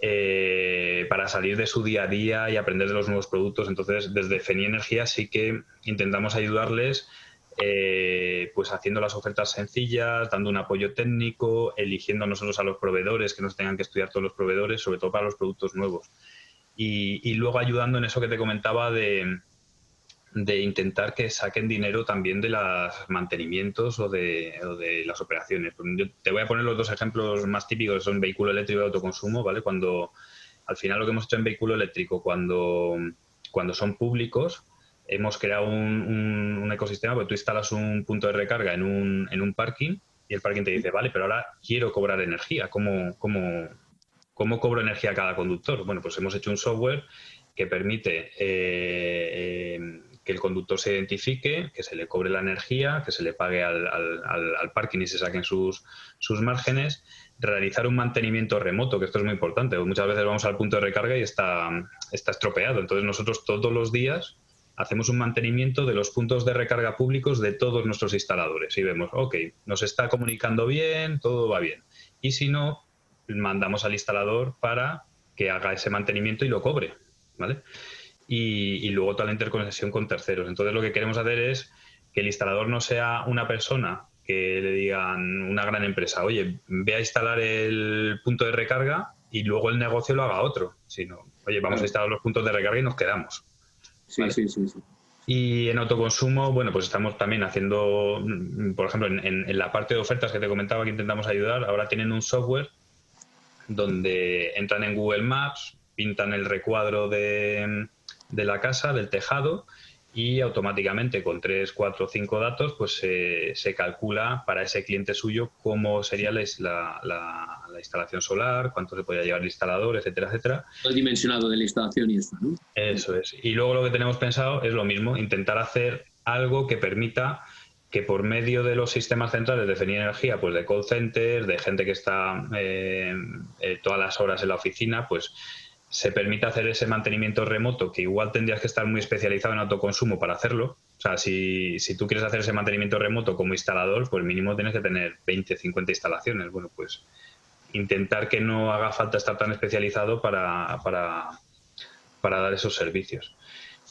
eh, 0.00 1.06
para 1.08 1.26
salir 1.26 1.56
de 1.56 1.66
su 1.66 1.82
día 1.82 2.04
a 2.04 2.06
día 2.06 2.50
y 2.50 2.56
aprender 2.56 2.88
de 2.88 2.94
los 2.94 3.08
nuevos 3.08 3.26
productos. 3.26 3.68
Entonces, 3.68 4.12
desde 4.12 4.38
FENI 4.38 4.66
Energía 4.66 5.06
sí 5.06 5.28
que 5.28 5.62
intentamos 5.84 6.34
ayudarles 6.36 7.08
eh, 7.58 8.52
pues 8.54 8.70
haciendo 8.72 9.00
las 9.00 9.14
ofertas 9.14 9.52
sencillas, 9.52 10.30
dando 10.30 10.50
un 10.50 10.58
apoyo 10.58 10.92
técnico, 10.92 11.74
eligiendo 11.76 12.26
nosotros 12.26 12.58
a 12.58 12.62
los 12.62 12.76
proveedores, 12.76 13.32
que 13.32 13.42
nos 13.42 13.56
tengan 13.56 13.76
que 13.76 13.82
estudiar 13.82 14.10
todos 14.10 14.24
los 14.24 14.32
proveedores, 14.34 14.82
sobre 14.82 14.98
todo 14.98 15.10
para 15.10 15.24
los 15.24 15.36
productos 15.36 15.74
nuevos. 15.74 16.10
Y, 16.78 17.32
luego 17.34 17.58
ayudando 17.58 17.96
en 17.96 18.04
eso 18.04 18.20
que 18.20 18.28
te 18.28 18.36
comentaba 18.36 18.90
de, 18.90 19.40
intentar 20.34 21.14
que 21.14 21.30
saquen 21.30 21.66
dinero 21.66 22.04
también 22.04 22.42
de 22.42 22.50
los 22.50 22.94
mantenimientos 23.08 23.98
o 24.00 24.10
de, 24.10 25.02
las 25.06 25.22
operaciones. 25.22 25.72
Pues 25.74 25.88
yo 25.96 26.04
te 26.22 26.32
voy 26.32 26.42
a 26.42 26.46
poner 26.46 26.64
los 26.64 26.76
dos 26.76 26.92
ejemplos 26.92 27.46
más 27.46 27.66
típicos, 27.66 28.04
son 28.04 28.20
vehículo 28.20 28.50
eléctrico 28.50 28.82
y 28.82 28.84
autoconsumo, 28.84 29.42
¿vale? 29.42 29.62
Cuando 29.62 30.10
al 30.66 30.76
final 30.76 30.98
lo 30.98 31.06
que 31.06 31.12
hemos 31.12 31.24
hecho 31.24 31.36
en 31.36 31.44
vehículo 31.44 31.74
eléctrico, 31.74 32.22
cuando, 32.22 32.98
cuando 33.50 33.72
son 33.72 33.96
públicos, 33.96 34.62
hemos 35.08 35.38
creado 35.38 35.66
un, 35.66 36.70
ecosistema, 36.72 37.14
porque 37.14 37.28
tú 37.28 37.34
instalas 37.34 37.72
un 37.72 38.04
punto 38.04 38.26
de 38.26 38.32
recarga 38.32 38.74
en 38.74 38.82
un, 38.82 39.28
en 39.30 39.40
un 39.40 39.54
parking 39.54 39.98
y 40.28 40.34
el 40.34 40.40
parking 40.40 40.64
te 40.64 40.72
dice, 40.72 40.90
vale, 40.90 41.10
pero 41.10 41.24
ahora 41.24 41.46
quiero 41.64 41.92
cobrar 41.92 42.20
energía, 42.20 42.68
¿cómo, 42.68 43.16
cómo, 43.18 43.68
cómo 44.34 44.60
cobro 44.60 44.80
energía 44.80 45.12
a 45.12 45.14
cada 45.14 45.36
conductor? 45.36 45.84
Bueno, 45.84 46.00
pues 46.00 46.18
hemos 46.18 46.34
hecho 46.34 46.50
un 46.50 46.56
software 46.56 47.04
que 47.54 47.66
permite 47.66 48.32
eh, 48.38 49.78
eh, 49.78 50.00
que 50.24 50.32
el 50.32 50.40
conductor 50.40 50.78
se 50.78 50.92
identifique, 50.92 51.70
que 51.72 51.82
se 51.84 51.94
le 51.94 52.08
cobre 52.08 52.28
la 52.28 52.40
energía, 52.40 53.02
que 53.04 53.12
se 53.12 53.22
le 53.22 53.32
pague 53.32 53.62
al, 53.62 53.86
al, 53.86 54.72
parking 54.74 55.00
y 55.00 55.06
se 55.06 55.18
saquen 55.18 55.44
sus, 55.44 55.84
sus 56.18 56.42
márgenes, 56.42 57.04
realizar 57.38 57.86
un 57.86 57.94
mantenimiento 57.94 58.58
remoto, 58.58 58.98
que 58.98 59.04
esto 59.04 59.18
es 59.18 59.24
muy 59.24 59.32
importante. 59.32 59.78
Muchas 59.78 60.08
veces 60.08 60.24
vamos 60.24 60.44
al 60.44 60.56
punto 60.56 60.76
de 60.76 60.82
recarga 60.82 61.16
y 61.16 61.22
está, 61.22 61.70
está 62.10 62.32
estropeado. 62.32 62.80
Entonces 62.80 63.04
nosotros 63.04 63.44
todos 63.44 63.72
los 63.72 63.92
días 63.92 64.36
hacemos 64.76 65.08
un 65.08 65.18
mantenimiento 65.18 65.86
de 65.86 65.94
los 65.94 66.10
puntos 66.10 66.44
de 66.44 66.52
recarga 66.52 66.96
públicos 66.96 67.40
de 67.40 67.52
todos 67.52 67.86
nuestros 67.86 68.12
instaladores 68.14 68.76
y 68.76 68.82
vemos, 68.82 69.10
ok, 69.12 69.36
nos 69.64 69.82
está 69.82 70.08
comunicando 70.08 70.66
bien, 70.66 71.18
todo 71.18 71.48
va 71.48 71.60
bien. 71.60 71.82
Y 72.20 72.32
si 72.32 72.48
no, 72.48 72.84
mandamos 73.28 73.84
al 73.84 73.92
instalador 73.92 74.56
para 74.60 75.04
que 75.34 75.50
haga 75.50 75.72
ese 75.72 75.90
mantenimiento 75.90 76.44
y 76.44 76.48
lo 76.48 76.62
cobre, 76.62 76.94
¿vale? 77.38 77.62
Y, 78.28 78.88
luego 78.90 79.14
toda 79.14 79.26
la 79.26 79.32
interconexión 79.32 79.90
con 79.90 80.08
terceros. 80.08 80.48
Entonces 80.48 80.74
lo 80.74 80.82
que 80.82 80.92
queremos 80.92 81.16
hacer 81.16 81.38
es 81.38 81.72
que 82.12 82.20
el 82.20 82.26
instalador 82.26 82.68
no 82.68 82.80
sea 82.80 83.24
una 83.26 83.46
persona 83.46 84.06
que 84.24 84.60
le 84.60 84.72
digan 84.72 85.42
una 85.42 85.64
gran 85.64 85.84
empresa, 85.84 86.24
oye, 86.24 86.58
ve 86.66 86.94
a 86.94 86.98
instalar 86.98 87.38
el 87.38 88.20
punto 88.24 88.44
de 88.44 88.52
recarga 88.52 89.12
y 89.30 89.44
luego 89.44 89.70
el 89.70 89.78
negocio 89.78 90.16
lo 90.16 90.24
haga 90.24 90.42
otro, 90.42 90.74
sino, 90.88 91.30
oye, 91.46 91.60
vamos 91.60 91.80
a 91.80 91.84
instalar 91.84 92.08
los 92.08 92.20
puntos 92.20 92.44
de 92.44 92.50
recarga 92.50 92.80
y 92.80 92.82
nos 92.82 92.96
quedamos. 92.96 93.44
Sí, 94.06 94.30
sí, 94.30 94.48
sí, 94.48 94.68
sí. 94.68 94.78
Y 95.26 95.68
en 95.70 95.78
autoconsumo, 95.78 96.52
bueno, 96.52 96.70
pues 96.70 96.84
estamos 96.84 97.18
también 97.18 97.42
haciendo, 97.42 98.24
por 98.76 98.86
ejemplo, 98.86 99.08
en, 99.08 99.48
en, 99.48 99.58
la 99.58 99.72
parte 99.72 99.94
de 99.94 100.00
ofertas 100.00 100.30
que 100.30 100.38
te 100.38 100.46
comentaba 100.46 100.84
que 100.84 100.90
intentamos 100.90 101.26
ayudar, 101.26 101.64
ahora 101.64 101.88
tienen 101.88 102.12
un 102.12 102.22
software 102.22 102.70
donde 103.66 104.52
entran 104.54 104.84
en 104.84 104.94
Google 104.94 105.22
Maps, 105.22 105.76
pintan 105.96 106.32
el 106.32 106.44
recuadro 106.44 107.08
de, 107.08 107.88
de 108.28 108.44
la 108.44 108.60
casa, 108.60 108.92
del 108.92 109.10
tejado, 109.10 109.66
y 110.16 110.40
automáticamente 110.40 111.22
con 111.22 111.42
3, 111.42 111.70
4, 111.74 112.08
5 112.08 112.40
datos 112.40 112.74
pues 112.78 113.02
se 113.54 113.74
calcula 113.74 114.44
para 114.46 114.62
ese 114.62 114.82
cliente 114.82 115.12
suyo 115.12 115.52
cómo 115.62 116.02
sería 116.02 116.30
la, 116.32 117.00
la, 117.02 117.62
instalación 117.76 118.22
solar, 118.22 118.72
cuánto 118.72 118.96
se 118.96 119.04
podría 119.04 119.24
llevar 119.24 119.42
el 119.42 119.48
instalador, 119.48 119.98
etcétera, 119.98 120.28
etcétera. 120.28 120.64
El 120.84 120.94
dimensionado 120.94 121.50
de 121.50 121.58
la 121.58 121.64
instalación 121.64 122.10
y 122.10 122.16
esto, 122.16 122.34
¿no? 122.40 122.54
Eso 122.74 123.14
es. 123.14 123.36
Y 123.42 123.50
luego 123.50 123.74
lo 123.74 123.84
que 123.84 123.90
tenemos 123.90 124.16
pensado 124.16 124.62
es 124.62 124.72
lo 124.72 124.86
mismo, 124.86 125.18
intentar 125.18 125.58
hacer 125.58 126.06
algo 126.24 126.66
que 126.66 126.78
permita 126.78 127.42
que 127.90 128.02
por 128.02 128.22
medio 128.22 128.62
de 128.62 128.74
los 128.74 128.90
sistemas 128.90 129.32
centrales 129.32 129.68
de 129.68 129.76
FENI 129.76 129.96
Energía, 129.96 130.40
pues 130.40 130.54
de 130.54 130.64
call 130.64 130.84
centers, 130.84 131.46
de 131.46 131.58
gente 131.58 131.84
que 131.84 131.90
está 131.90 132.48
eh, 132.56 133.14
eh, 133.60 133.78
todas 133.82 133.98
las 133.98 134.18
horas 134.18 134.42
en 134.42 134.48
la 134.48 134.54
oficina, 134.54 135.06
pues 135.06 135.34
se 135.96 136.12
permite 136.12 136.44
hacer 136.44 136.68
ese 136.68 136.86
mantenimiento 136.86 137.46
remoto, 137.46 137.90
que 137.90 138.02
igual 138.02 138.30
tendrías 138.30 138.60
que 138.60 138.66
estar 138.66 138.84
muy 138.84 139.00
especializado 139.00 139.54
en 139.54 139.60
autoconsumo 139.60 140.18
para 140.18 140.34
hacerlo. 140.34 140.76
O 140.98 141.00
sea, 141.00 141.16
si, 141.16 141.78
si 141.78 141.96
tú 141.96 142.06
quieres 142.06 142.22
hacer 142.22 142.40
ese 142.40 142.52
mantenimiento 142.52 142.98
remoto 142.98 143.34
como 143.34 143.54
instalador, 143.54 144.06
pues 144.10 144.22
mínimo 144.22 144.54
tienes 144.54 144.74
que 144.74 144.82
tener 144.82 145.16
20, 145.26 145.56
50 145.56 145.92
instalaciones. 145.92 146.52
Bueno, 146.52 146.70
pues 146.76 147.02
intentar 147.72 148.28
que 148.28 148.42
no 148.42 148.74
haga 148.74 148.92
falta 148.92 149.16
estar 149.16 149.38
tan 149.38 149.52
especializado 149.52 150.20
para, 150.20 150.78
para, 150.84 151.30
para 152.20 152.40
dar 152.40 152.52
esos 152.52 152.74
servicios. 152.74 153.34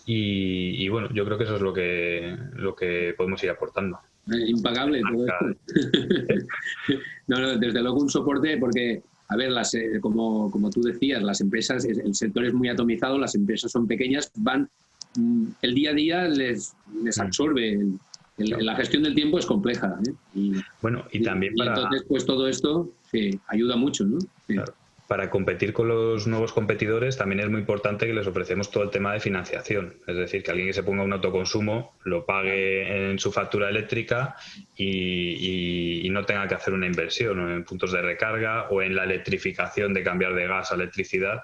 Y, 0.06 0.88
bueno, 0.89 1.10
yo 1.12 1.26
creo 1.26 1.39
que 1.39 1.46
eso 1.46 1.56
es 1.56 1.62
lo 1.63 1.74
que, 1.74 2.38
lo 2.54 2.76
que 2.76 3.15
podemos 3.18 3.44
ir 3.44 3.50
aportando. 3.50 3.98
Eh, 4.32 4.46
impagable 4.50 5.02
todo 5.02 5.26
esto. 5.26 5.60
no, 7.30 7.39
no, 7.39 7.58
desde 7.58 7.82
luego 7.82 7.98
un 7.98 8.12
soporte 8.12 8.58
porque 8.60 9.02
a 9.28 9.36
ver, 9.36 9.52
las, 9.52 9.74
eh, 9.74 10.00
como, 10.02 10.52
como, 10.52 10.70
tú 10.70 10.82
decías, 10.82 11.22
las 11.24 11.42
empresas, 11.42 11.86
el 11.86 12.14
sector 12.14 12.46
es 12.46 12.54
muy 12.54 12.70
atomizado, 12.70 13.18
las 13.18 13.36
empresas 13.36 13.72
son 13.72 13.88
pequeñas, 13.88 14.32
van, 14.36 14.70
mm, 15.18 15.48
el 15.62 15.76
día 15.76 15.92
a 15.92 15.94
día 15.94 16.28
les, 16.28 16.74
les 17.04 17.18
mm. 17.18 17.22
absorbe, 17.22 17.80
la 18.38 18.76
gestión 18.76 19.04
del 19.04 19.16
tiempo 19.16 19.40
es 19.40 19.46
compleja. 19.46 19.98
¿eh? 20.08 20.14
Y, 20.36 20.54
bueno, 20.82 21.06
y 21.12 21.24
también 21.24 21.56
para... 21.56 21.74
entonces, 21.74 22.04
pues 22.08 22.26
todo 22.26 22.48
esto 22.48 22.92
ayuda 23.48 23.78
mucho, 23.78 24.06
¿no? 24.06 24.20
Claro 24.46 24.74
para 25.08 25.30
competir 25.30 25.72
con 25.74 25.88
los 25.88 26.26
nuevos 26.26 26.52
competidores 26.52 27.18
también 27.18 27.41
es 27.41 27.50
muy 27.50 27.60
importante 27.60 28.08
que 28.08 28.13
les 28.13 28.26
ofrecemos 28.26 28.72
todo 28.72 28.84
el 28.84 28.89
tema 28.89 29.13
de 29.13 29.20
financiación. 29.20 29.96
Es 30.08 30.15
decir, 30.15 30.41
que 30.44 30.52
alguien 30.52 30.68
que 30.68 30.74
se 30.74 30.84
ponga 30.84 31.04
un 31.04 31.13
autoconsumo 31.13 31.96
lo 32.04 32.26
pague 32.26 33.12
en 33.12 33.20
su 33.20 33.32
factura 33.32 33.70
eléctrica 33.70 34.36
y, 34.76 36.08
no 36.15 36.24
tenga 36.24 36.48
que 36.48 36.56
hacer 36.56 36.74
una 36.74 36.86
inversión 36.86 37.52
en 37.52 37.65
puntos 37.65 37.91
de 37.91 38.02
recarga 38.02 38.70
o 38.70 38.82
en 38.82 38.96
la 38.96 39.04
electrificación 39.04 39.94
de 39.94 40.02
cambiar 40.02 40.34
de 40.34 40.48
gas 40.48 40.72
a 40.72 40.76
electricidad 40.76 41.44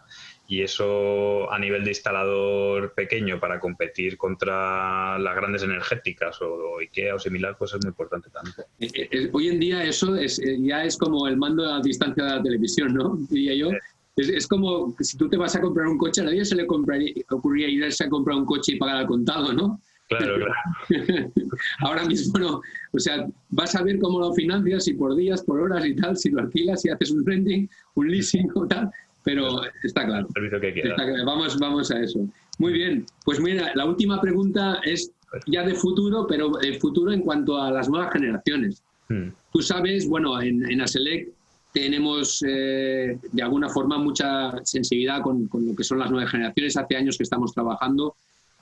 y 0.52 0.64
eso 0.64 1.50
a 1.50 1.58
nivel 1.58 1.86
de 1.86 1.92
instalador 1.92 2.94
pequeño 2.94 3.40
para 3.40 3.58
competir 3.58 4.18
contra 4.18 5.18
las 5.18 5.34
grandes 5.34 5.64
energéticas 5.64 6.42
o, 6.42 6.78
IKEA 6.80 7.16
o 7.16 7.20
similar, 7.20 7.56
pues 7.58 7.74
es 7.74 7.80
muy 7.82 7.92
importante 7.92 8.30
también. 8.30 8.56
Eh, 8.82 8.90
eh, 8.94 9.10
eh, 9.12 9.30
hoy 9.32 9.48
en 9.48 9.62
día 9.62 9.82
eso 9.82 10.14
es, 10.18 10.42
ya 10.60 10.84
es 10.84 10.98
como 10.98 11.26
el 11.30 11.38
mando 11.38 11.74
a 11.74 11.80
distancia 11.80 12.26
de 12.26 12.30
la 12.32 12.44
televisión, 12.44 12.94
¿no? 12.94 13.18
Diría 13.30 13.56
yo. 13.56 13.70
Es, 14.18 14.46
como 14.46 14.94
si 15.00 15.18
tú 15.18 15.30
te 15.30 15.38
vas 15.38 15.56
a 15.56 15.62
comprar 15.62 15.88
un 15.88 15.98
coche, 15.98 16.20
a 16.20 16.26
nadie 16.26 16.44
se 16.44 16.58
le 16.58 16.64
ocurría 16.64 17.70
irse 17.70 18.04
a 18.04 18.10
comprar 18.10 18.36
un 18.36 18.46
coche 18.46 18.74
y 18.74 18.78
pagar 18.78 18.98
al 18.98 19.08
contado, 19.08 19.54
¿no? 19.54 19.80
Claro, 20.10 20.36
claro. 20.90 21.32
Ahora 21.80 22.04
mismo 22.04 22.38
no. 22.38 22.62
O 22.92 23.00
sea, 23.00 23.26
vas 23.52 23.74
a 23.74 23.84
ver 23.84 24.00
cómo 24.00 24.20
lo 24.20 24.34
financias, 24.34 24.84
si 24.84 24.96
por 24.96 25.16
días, 25.16 25.44
por 25.44 25.62
horas 25.62 25.86
y 25.86 25.96
tal, 25.96 26.18
si 26.18 26.30
lo 26.30 26.42
alquilas, 26.42 26.82
si 26.82 26.90
haces 26.90 27.12
un 27.12 27.26
renting, 27.26 27.70
un 27.96 28.12
leasing 28.12 28.50
o 28.54 28.68
tal, 28.68 28.92
pero 29.24 29.62
está 29.84 30.06
claro. 30.06 30.28
Vamos, 31.26 31.58
vamos 31.60 31.92
a 31.92 32.00
eso. 32.00 32.28
Muy 32.58 32.74
bien. 32.74 33.06
Pues 33.26 33.40
mira, 33.40 33.72
la 33.76 33.86
última 33.86 34.20
pregunta 34.20 34.80
es 34.84 35.12
ya 35.48 35.64
de 35.64 35.76
futuro, 35.76 36.26
pero 36.28 36.50
de 36.50 36.80
futuro 36.80 37.12
en 37.12 37.22
cuanto 37.22 37.62
a 37.62 37.72
las 37.72 37.90
nuevas 37.90 38.12
generaciones. 38.14 38.84
Hmm. 39.10 39.30
Tú 39.52 39.62
sabes, 39.62 40.08
bueno, 40.08 40.42
en, 40.42 40.70
en 40.70 40.82
ASELEC 40.82 41.30
tenemos 41.74 42.44
eh, 42.48 43.18
de 43.32 43.42
alguna 43.42 43.70
forma 43.70 43.98
mucha 43.98 44.54
sensibilidad 44.64 45.22
con, 45.22 45.50
lo 45.52 45.76
que 45.76 45.84
son 45.84 46.00
las 46.00 46.12
nuevas 46.12 46.32
generaciones. 46.32 46.76
Hace 46.76 46.98
años 46.98 47.18
que 47.18 47.24
estamos 47.24 47.54
trabajando 47.54 48.16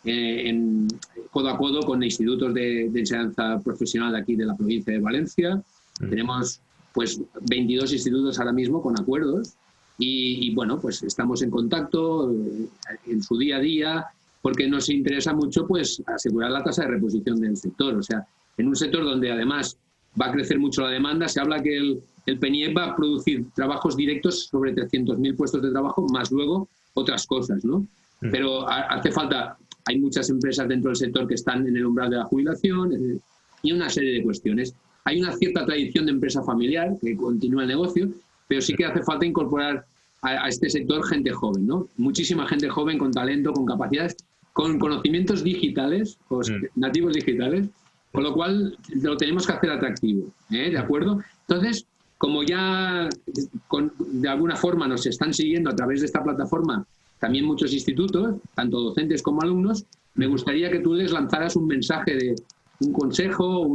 eh, 0.04 0.44
en, 0.48 0.88
codo 1.32 1.50
a 1.50 1.58
codo 1.58 1.82
con 1.82 2.04
institutos 2.04 2.54
de, 2.54 2.86
enseñanza 2.86 3.60
profesional 3.64 4.14
de 4.14 4.20
aquí 4.20 4.36
de 4.36 4.46
la 4.46 4.56
provincia 4.56 4.94
de 4.94 5.00
Valencia. 5.00 5.62
Hmm. 6.00 6.10
Tenemos 6.10 6.62
pues 6.94 7.22
22 7.50 7.94
institutos 7.94 8.40
ahora 8.40 8.54
mismo 8.54 8.82
con 8.82 9.00
acuerdos 9.00 9.56
y, 10.02 10.54
bueno, 10.56 10.80
pues 10.80 11.04
estamos 11.04 11.42
en 11.42 11.52
contacto 11.52 12.32
eh, 12.32 12.70
en 13.08 13.22
su 13.22 13.38
día 13.38 13.58
a 13.58 13.60
día 13.60 14.06
porque 14.42 14.68
nos 14.68 14.90
interesa 14.90 15.34
mucho 15.34 15.68
pues 15.68 16.02
asegurar 16.08 16.52
la 16.52 16.64
tasa 16.64 16.84
de 16.84 16.92
reposición 16.92 17.42
del 17.42 17.58
sector. 17.58 17.96
O 17.96 18.02
sea, 18.02 18.26
en 18.58 18.70
un 18.70 18.76
sector 18.76 19.04
donde 19.04 19.30
además 19.30 19.78
va 20.20 20.28
a 20.28 20.32
crecer 20.32 20.58
mucho 20.58 20.82
la 20.84 20.90
demanda, 20.90 21.28
se 21.28 21.42
habla 21.42 21.62
que 21.62 21.76
el, 21.76 22.02
el 22.26 22.40
PNIEP 22.40 22.78
va 22.78 22.86
a 22.86 22.96
producir 22.96 23.46
trabajos 23.54 23.98
directos 23.98 24.46
sobre 24.46 24.74
300.000 24.74 25.36
puestos 25.36 25.62
de 25.62 25.72
trabajo, 25.72 26.08
más 26.08 26.32
luego 26.32 26.70
otras 26.94 27.28
cosas, 27.28 27.66
¿no? 27.66 27.80
Mm. 28.22 28.32
Pero 28.32 28.70
hace 28.70 29.12
falta, 29.12 29.58
hay 29.86 30.00
muchas 30.00 30.30
empresas 30.30 30.68
dentro 30.68 30.90
del 30.90 30.96
sector 30.96 31.28
que 31.28 31.36
están 31.36 31.68
en 31.68 31.76
el 31.76 31.86
umbral 31.86 32.10
de 32.10 32.18
la 32.18 32.26
jubilación 32.26 33.20
y 33.62 33.72
una 33.74 33.90
serie 33.90 34.14
de 34.14 34.24
cuestiones. 34.24 34.74
Hay 35.04 35.22
una 35.22 35.34
cierta 35.34 35.66
tradición 35.66 36.06
de 36.06 36.12
empresa 36.12 36.42
familiar 36.44 36.96
que 37.02 37.18
continúa 37.18 37.64
el 37.64 37.70
negocio, 37.70 38.10
pero 38.50 38.62
sí 38.62 38.74
que 38.74 38.84
hace 38.84 39.04
falta 39.04 39.26
incorporar 39.26 39.86
a, 40.24 40.50
este 40.50 40.70
sector 40.70 41.06
gente 41.06 41.32
joven, 41.32 41.66
¿no? 41.66 41.88
Muchísima 41.96 42.46
gente 42.48 42.68
joven 42.68 42.98
con 42.98 43.12
talento, 43.12 43.54
con 43.54 43.66
capacidades, 43.66 44.18
con 44.52 44.80
conocimientos 44.80 45.44
digitales, 45.44 46.18
pues, 46.28 46.50
mm. 46.50 46.80
nativos 46.80 47.14
digitales, 47.14 47.70
con 48.12 48.24
lo 48.24 48.34
cual 48.34 48.76
lo 49.02 49.16
tenemos 49.16 49.46
que 49.46 49.54
hacer 49.54 49.70
atractivo, 49.70 50.34
¿eh? 50.50 50.72
¿de 50.72 50.78
acuerdo? 50.78 51.22
Entonces, 51.48 51.86
como 52.18 52.44
ya 52.44 53.08
de 53.28 54.28
alguna 54.28 54.56
forma 54.56 54.88
nos 54.88 55.06
están 55.06 55.34
siguiendo 55.34 55.70
a 55.70 55.76
través 55.76 56.02
de 56.02 56.08
esta 56.08 56.24
plataforma 56.24 56.86
también 57.20 57.46
muchos 57.46 57.72
institutos, 57.72 58.36
tanto 58.56 58.80
docentes 58.80 59.22
como 59.22 59.42
alumnos, 59.42 59.86
me 60.16 60.26
gustaría 60.26 60.72
que 60.72 60.80
tú 60.80 60.96
les 60.96 61.12
lanzaras 61.12 61.56
un 61.56 61.68
mensaje 61.68 62.16
de 62.16 62.36
un 62.80 62.94
consejo, 62.94 63.68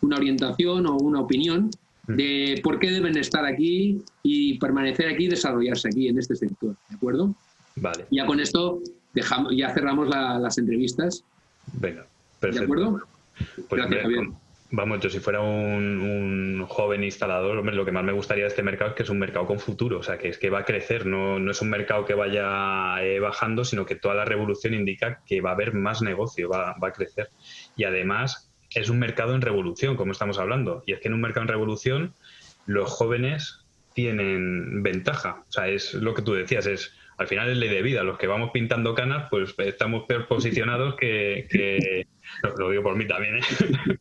una 0.00 0.16
orientación 0.16 0.86
o 0.86 0.96
una 0.96 1.20
opinión 1.20 1.70
de 2.16 2.60
por 2.62 2.78
qué 2.78 2.90
deben 2.90 3.16
estar 3.16 3.44
aquí 3.44 4.02
y 4.22 4.58
permanecer 4.58 5.08
aquí 5.08 5.24
y 5.24 5.28
desarrollarse 5.28 5.88
aquí 5.88 6.08
en 6.08 6.18
este 6.18 6.36
sector, 6.36 6.76
¿de 6.88 6.96
acuerdo? 6.96 7.34
Vale. 7.76 8.06
Ya 8.10 8.26
con 8.26 8.40
esto 8.40 8.80
dejamos, 9.14 9.54
ya 9.56 9.72
cerramos 9.72 10.08
las 10.08 10.58
entrevistas. 10.58 11.24
Venga, 11.74 12.06
perfecto. 12.40 12.60
¿De 12.60 12.64
acuerdo? 12.64 13.00
Pues 13.68 13.82
Vamos, 14.74 15.00
yo 15.00 15.10
si 15.10 15.20
fuera 15.20 15.42
un, 15.42 16.64
joven 16.66 17.04
instalador, 17.04 17.58
hombre, 17.58 17.74
lo 17.74 17.84
que 17.84 17.92
más 17.92 18.04
me 18.04 18.12
gustaría 18.12 18.44
de 18.44 18.48
este 18.48 18.62
mercado 18.62 18.90
es 18.90 18.96
que 18.96 19.02
es 19.02 19.10
un 19.10 19.18
mercado 19.18 19.46
con 19.46 19.58
futuro, 19.58 19.98
o 19.98 20.02
sea, 20.02 20.16
que 20.16 20.28
es 20.28 20.38
que 20.38 20.48
va 20.48 20.60
a 20.60 20.64
crecer, 20.64 21.04
no, 21.04 21.38
no 21.38 21.50
es 21.50 21.60
un 21.60 21.68
mercado 21.68 22.06
que 22.06 22.14
vaya 22.14 22.96
eh, 23.02 23.20
bajando, 23.20 23.66
sino 23.66 23.84
que 23.84 23.96
toda 23.96 24.14
la 24.14 24.24
revolución 24.24 24.72
indica 24.72 25.20
que 25.26 25.42
va 25.42 25.50
a 25.50 25.52
haber 25.52 25.74
más 25.74 26.00
negocio, 26.00 26.48
va, 26.48 26.74
va 26.82 26.88
a 26.88 26.92
crecer. 26.92 27.28
Y 27.76 27.84
además, 27.84 28.50
es 28.74 28.88
un 28.88 28.98
mercado 28.98 29.34
en 29.34 29.40
revolución, 29.40 29.96
como 29.96 30.12
estamos 30.12 30.38
hablando. 30.38 30.82
Y 30.86 30.92
es 30.92 31.00
que 31.00 31.08
en 31.08 31.14
un 31.14 31.20
mercado 31.20 31.42
en 31.42 31.48
revolución 31.48 32.14
los 32.66 32.90
jóvenes 32.90 33.64
tienen 33.94 34.82
ventaja. 34.82 35.44
O 35.48 35.52
sea, 35.52 35.68
es 35.68 35.94
lo 35.94 36.14
que 36.14 36.22
tú 36.22 36.32
decías, 36.34 36.66
es 36.66 36.94
al 37.18 37.28
final 37.28 37.50
es 37.50 37.56
ley 37.58 37.68
de 37.68 37.82
vida. 37.82 38.02
Los 38.02 38.18
que 38.18 38.26
vamos 38.26 38.50
pintando 38.52 38.94
canas, 38.94 39.28
pues 39.30 39.54
estamos 39.58 40.04
peor 40.04 40.26
posicionados 40.26 40.96
que, 40.96 42.06
lo 42.58 42.70
digo 42.70 42.82
por 42.82 42.96
mí 42.96 43.06
también, 43.06 43.36
¿eh? 43.36 43.42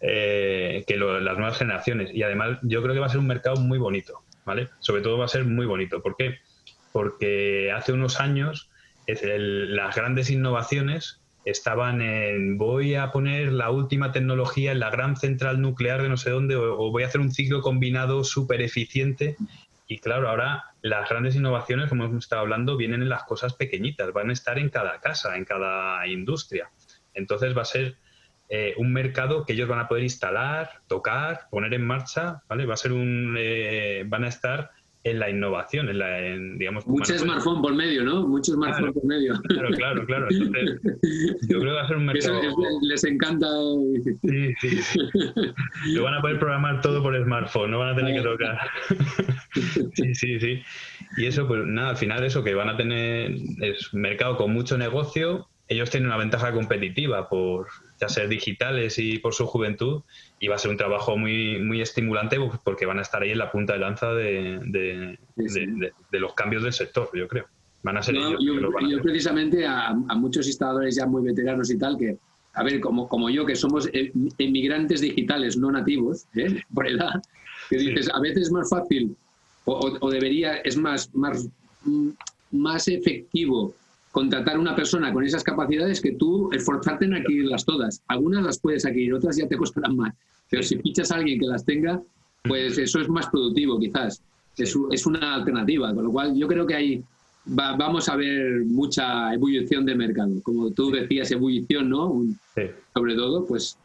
Eh, 0.00 0.84
que 0.86 0.96
las 0.96 1.38
nuevas 1.38 1.56
generaciones. 1.56 2.10
Y 2.12 2.22
además 2.22 2.58
yo 2.62 2.82
creo 2.82 2.94
que 2.94 3.00
va 3.00 3.06
a 3.06 3.10
ser 3.10 3.20
un 3.20 3.26
mercado 3.26 3.56
muy 3.56 3.78
bonito, 3.78 4.22
¿vale? 4.44 4.68
Sobre 4.80 5.00
todo 5.00 5.16
va 5.16 5.24
a 5.24 5.28
ser 5.28 5.44
muy 5.44 5.64
bonito. 5.64 6.02
¿Por 6.02 6.16
qué? 6.16 6.38
Porque 6.92 7.72
hace 7.72 7.92
unos 7.92 8.20
años 8.20 8.70
las 9.06 9.96
grandes 9.96 10.30
innovaciones 10.30 11.22
estaban 11.50 12.02
en 12.02 12.58
voy 12.58 12.94
a 12.94 13.10
poner 13.10 13.52
la 13.52 13.70
última 13.70 14.12
tecnología 14.12 14.72
en 14.72 14.80
la 14.80 14.90
gran 14.90 15.16
central 15.16 15.60
nuclear 15.60 16.02
de 16.02 16.08
no 16.08 16.16
sé 16.16 16.30
dónde 16.30 16.56
o, 16.56 16.90
voy 16.90 17.02
a 17.02 17.06
hacer 17.06 17.20
un 17.20 17.32
ciclo 17.32 17.62
combinado 17.62 18.24
súper 18.24 18.60
eficiente. 18.60 19.36
Y 19.86 19.98
claro, 19.98 20.28
ahora 20.28 20.64
las 20.82 21.08
grandes 21.08 21.34
innovaciones, 21.36 21.88
como 21.88 22.04
hemos 22.04 22.24
estado 22.24 22.42
hablando, 22.42 22.76
vienen 22.76 23.02
en 23.02 23.08
las 23.08 23.24
cosas 23.24 23.54
pequeñitas, 23.54 24.12
van 24.12 24.30
a 24.30 24.34
estar 24.34 24.58
en 24.58 24.68
cada 24.68 25.00
casa, 25.00 25.36
en 25.36 25.44
cada 25.44 26.06
industria. 26.06 26.70
Entonces 27.14 27.56
va 27.56 27.62
a 27.62 27.66
ser 27.66 27.96
eh, 28.50 28.74
un 28.76 28.92
mercado 28.92 29.44
que 29.44 29.54
ellos 29.54 29.68
van 29.68 29.78
a 29.78 29.88
poder 29.88 30.04
instalar, 30.04 30.82
tocar, 30.86 31.48
poner 31.50 31.72
en 31.74 31.86
marcha, 31.86 32.42
¿vale? 32.48 32.66
Va 32.66 32.74
a 32.74 32.78
ser 32.78 32.92
un, 32.92 33.36
eh, 33.38 34.04
van 34.06 34.24
a 34.24 34.28
estar 34.28 34.70
en 35.10 35.18
la 35.18 35.30
innovación, 35.30 35.88
en 35.88 35.98
la, 35.98 36.26
en, 36.26 36.58
digamos... 36.58 36.86
Mucho 36.86 37.18
smartphone 37.18 37.62
por 37.62 37.74
medio, 37.74 38.04
¿no? 38.04 38.26
Muchos 38.26 38.54
smartphone 38.54 38.92
por 38.92 39.04
medio. 39.04 39.34
Claro, 39.48 39.68
claro, 39.70 40.06
claro. 40.06 40.26
Entonces, 40.30 40.80
yo 41.48 41.58
creo 41.58 41.72
que 41.72 41.76
va 41.76 41.82
a 41.82 41.88
ser 41.88 41.96
un 41.96 42.06
mercado... 42.06 42.40
les 42.82 43.04
encanta... 43.04 43.46
Sí, 44.22 44.54
sí, 44.60 44.82
sí. 44.82 45.00
Lo 45.86 46.04
van 46.04 46.14
a 46.14 46.20
poder 46.20 46.38
programar 46.38 46.80
todo 46.80 47.02
por 47.02 47.20
smartphone, 47.22 47.70
no 47.70 47.78
van 47.78 47.90
a 47.90 47.96
tener 47.96 48.14
que 48.14 48.22
tocar. 48.22 48.58
Sí, 49.94 50.14
sí, 50.14 50.40
sí. 50.40 50.62
Y 51.16 51.26
eso, 51.26 51.46
pues 51.48 51.64
nada, 51.64 51.90
al 51.90 51.96
final 51.96 52.22
eso, 52.24 52.44
que 52.44 52.54
van 52.54 52.68
a 52.68 52.76
tener 52.76 53.32
es 53.60 53.92
mercado 53.92 54.36
con 54.36 54.52
mucho 54.52 54.78
negocio, 54.78 55.48
ellos 55.68 55.90
tienen 55.90 56.08
una 56.08 56.16
ventaja 56.16 56.52
competitiva 56.52 57.28
por 57.28 57.66
ya 58.00 58.08
ser 58.08 58.28
digitales 58.28 58.98
y 58.98 59.18
por 59.18 59.34
su 59.34 59.46
juventud 59.46 60.02
y 60.38 60.48
va 60.48 60.54
a 60.54 60.58
ser 60.58 60.70
un 60.70 60.76
trabajo 60.76 61.16
muy 61.16 61.58
muy 61.58 61.80
estimulante 61.80 62.38
porque 62.64 62.86
van 62.86 62.98
a 62.98 63.02
estar 63.02 63.22
ahí 63.22 63.30
en 63.30 63.38
la 63.38 63.50
punta 63.50 63.72
de 63.72 63.78
lanza 63.78 64.12
de, 64.12 65.18
los 66.12 66.34
cambios 66.34 66.62
del 66.62 66.72
sector, 66.72 67.10
yo 67.14 67.28
creo. 67.28 67.46
Van 67.82 67.96
a 67.96 68.02
ser 68.02 68.16
ellos. 68.16 68.40
Yo, 68.40 69.02
precisamente 69.02 69.66
a, 69.66 69.94
muchos 69.94 70.46
instaladores 70.46 70.96
ya 70.96 71.06
muy 71.06 71.22
veteranos 71.22 71.70
y 71.70 71.78
tal 71.78 71.96
que, 71.96 72.16
a 72.54 72.62
ver, 72.64 72.80
como, 72.80 73.08
como 73.08 73.30
yo, 73.30 73.46
que 73.46 73.54
somos 73.54 73.88
emigrantes 74.38 75.00
digitales 75.00 75.56
no 75.56 75.70
nativos, 75.70 76.26
¿eh? 76.34 76.60
por 76.74 76.88
edad, 76.88 77.22
que 77.70 77.78
dices, 77.78 78.10
a 78.12 78.20
veces 78.20 78.44
es 78.44 78.52
más 78.52 78.68
fácil 78.68 79.16
o, 79.64 79.98
o, 80.00 80.10
debería, 80.10 80.56
es 80.58 80.76
más, 80.76 81.14
más, 81.14 81.48
más 82.50 82.88
efectivo 82.88 83.74
contratar 84.10 84.58
una 84.58 84.74
persona 84.74 85.12
con 85.12 85.24
esas 85.24 85.44
capacidades 85.44 86.00
que 86.00 86.12
tú 86.12 86.50
esforzarte 86.52 87.04
en 87.04 87.14
adquirirlas 87.14 87.64
todas. 87.64 88.02
Algunas 88.08 88.42
las 88.42 88.58
puedes 88.58 88.84
adquirir, 88.86 89.14
otras 89.14 89.36
ya 89.36 89.46
te 89.46 89.56
costarán 89.56 89.96
más. 89.96 90.14
Pero 90.50 90.62
si 90.62 90.78
fichas 90.78 91.10
a 91.10 91.16
alguien 91.16 91.38
que 91.38 91.46
las 91.46 91.64
tenga, 91.64 92.00
pues 92.44 92.78
eso 92.78 93.00
es 93.00 93.08
más 93.08 93.26
productivo 93.28 93.78
quizás. 93.78 94.22
Es, 94.56 94.76
es 94.90 95.06
una 95.06 95.34
alternativa. 95.34 95.94
Con 95.94 96.04
lo 96.04 96.12
cual 96.12 96.34
yo 96.36 96.48
creo 96.48 96.66
que 96.66 96.74
ahí 96.74 97.04
vamos 97.44 98.08
a 98.08 98.16
ver 98.16 98.64
mucha 98.64 99.32
ebullición 99.34 99.84
de 99.84 99.94
mercado. 99.94 100.32
Como 100.42 100.70
tú 100.70 100.90
decías, 100.90 101.30
ebullición, 101.30 101.88
¿no? 101.88 102.22
Sobre 102.94 103.14
todo, 103.14 103.44
pues 103.46 103.78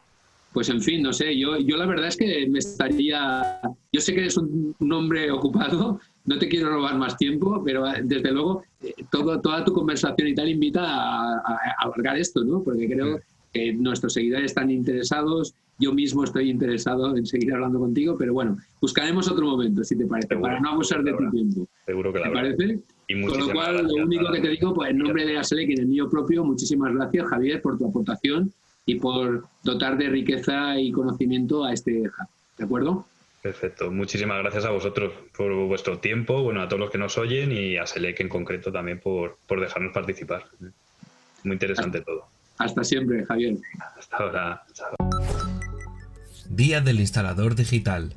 pues 0.54 0.68
en 0.68 0.80
fin, 0.80 1.02
no 1.02 1.12
sé, 1.12 1.36
yo, 1.36 1.58
yo 1.58 1.76
la 1.76 1.84
verdad 1.84 2.06
es 2.06 2.16
que 2.16 2.46
me 2.48 2.60
estaría, 2.60 3.60
yo 3.92 4.00
sé 4.00 4.14
que 4.14 4.20
eres 4.20 4.36
un, 4.36 4.74
hombre 4.92 5.28
ocupado, 5.32 6.00
no 6.26 6.38
te 6.38 6.48
quiero 6.48 6.70
robar 6.70 6.96
más 6.96 7.16
tiempo, 7.16 7.62
pero 7.64 7.86
eh, 7.86 8.00
desde 8.02 8.32
luego 8.32 8.62
eh, 8.82 8.94
todo, 9.10 9.40
toda 9.40 9.64
tu 9.64 9.72
conversación 9.72 10.28
y 10.28 10.34
tal 10.34 10.48
invita 10.48 10.82
a, 10.82 11.36
a, 11.36 11.58
alargar 11.78 12.16
esto, 12.16 12.44
¿no? 12.44 12.62
Porque 12.62 12.88
creo 12.88 13.20
que 13.52 13.72
nuestros 13.72 14.14
seguidores 14.14 14.46
están 14.46 14.70
interesados, 14.70 15.54
yo 15.78 15.92
mismo 15.92 16.24
estoy 16.24 16.50
interesado 16.50 17.16
en 17.16 17.26
seguir 17.26 17.52
hablando 17.52 17.78
contigo, 17.78 18.16
pero 18.18 18.32
bueno, 18.32 18.56
buscaremos 18.80 19.30
otro 19.30 19.46
momento, 19.46 19.84
si 19.84 19.96
te 19.96 20.06
parece, 20.06 20.36
para 20.36 20.60
no 20.60 20.70
abusar 20.70 21.02
de 21.02 21.12
tu 21.12 21.30
tiempo. 21.30 21.68
Seguro 21.84 22.12
que 22.12 22.20
¿Te 22.20 22.30
parece? 22.30 22.80
Con 23.08 23.38
lo 23.38 23.52
cual, 23.52 23.86
lo 23.86 24.04
único 24.04 24.32
que 24.32 24.40
te 24.40 24.48
digo, 24.48 24.72
pues 24.72 24.90
en 24.90 24.98
nombre 24.98 25.26
de 25.26 25.38
Aselec 25.38 25.68
y 25.68 25.72
en 25.74 25.80
el 25.80 25.86
mío 25.86 26.08
propio, 26.08 26.44
muchísimas 26.44 26.94
gracias, 26.94 27.26
Javier, 27.26 27.60
por 27.60 27.76
tu 27.76 27.86
aportación 27.86 28.52
y 28.86 28.96
por 28.96 29.44
dotar 29.62 29.98
de 29.98 30.08
riqueza 30.08 30.78
y 30.78 30.90
conocimiento 30.90 31.64
a 31.64 31.72
este 31.72 32.02
hub. 32.02 32.28
¿De 32.56 32.64
acuerdo? 32.64 33.06
Perfecto. 33.44 33.90
Muchísimas 33.90 34.38
gracias 34.38 34.64
a 34.64 34.70
vosotros 34.70 35.12
por 35.36 35.52
vuestro 35.66 35.98
tiempo, 35.98 36.42
bueno, 36.42 36.62
a 36.62 36.66
todos 36.66 36.80
los 36.80 36.90
que 36.90 36.96
nos 36.96 37.18
oyen 37.18 37.52
y 37.52 37.76
a 37.76 37.86
Selec 37.86 38.18
en 38.20 38.30
concreto 38.30 38.72
también 38.72 39.00
por, 39.00 39.36
por 39.46 39.60
dejarnos 39.60 39.92
participar. 39.92 40.46
Muy 41.42 41.52
interesante 41.52 42.00
todo. 42.00 42.26
Hasta 42.56 42.82
siempre, 42.82 43.22
Javier. 43.26 43.56
Hasta 43.98 44.16
ahora. 44.16 44.62
Día 46.48 46.80
del 46.80 47.00
Instalador 47.00 47.54
Digital. 47.54 48.14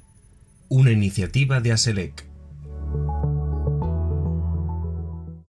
Una 0.69 0.91
iniciativa 0.91 1.59
de 1.59 1.73
ASELEC. 1.73 2.26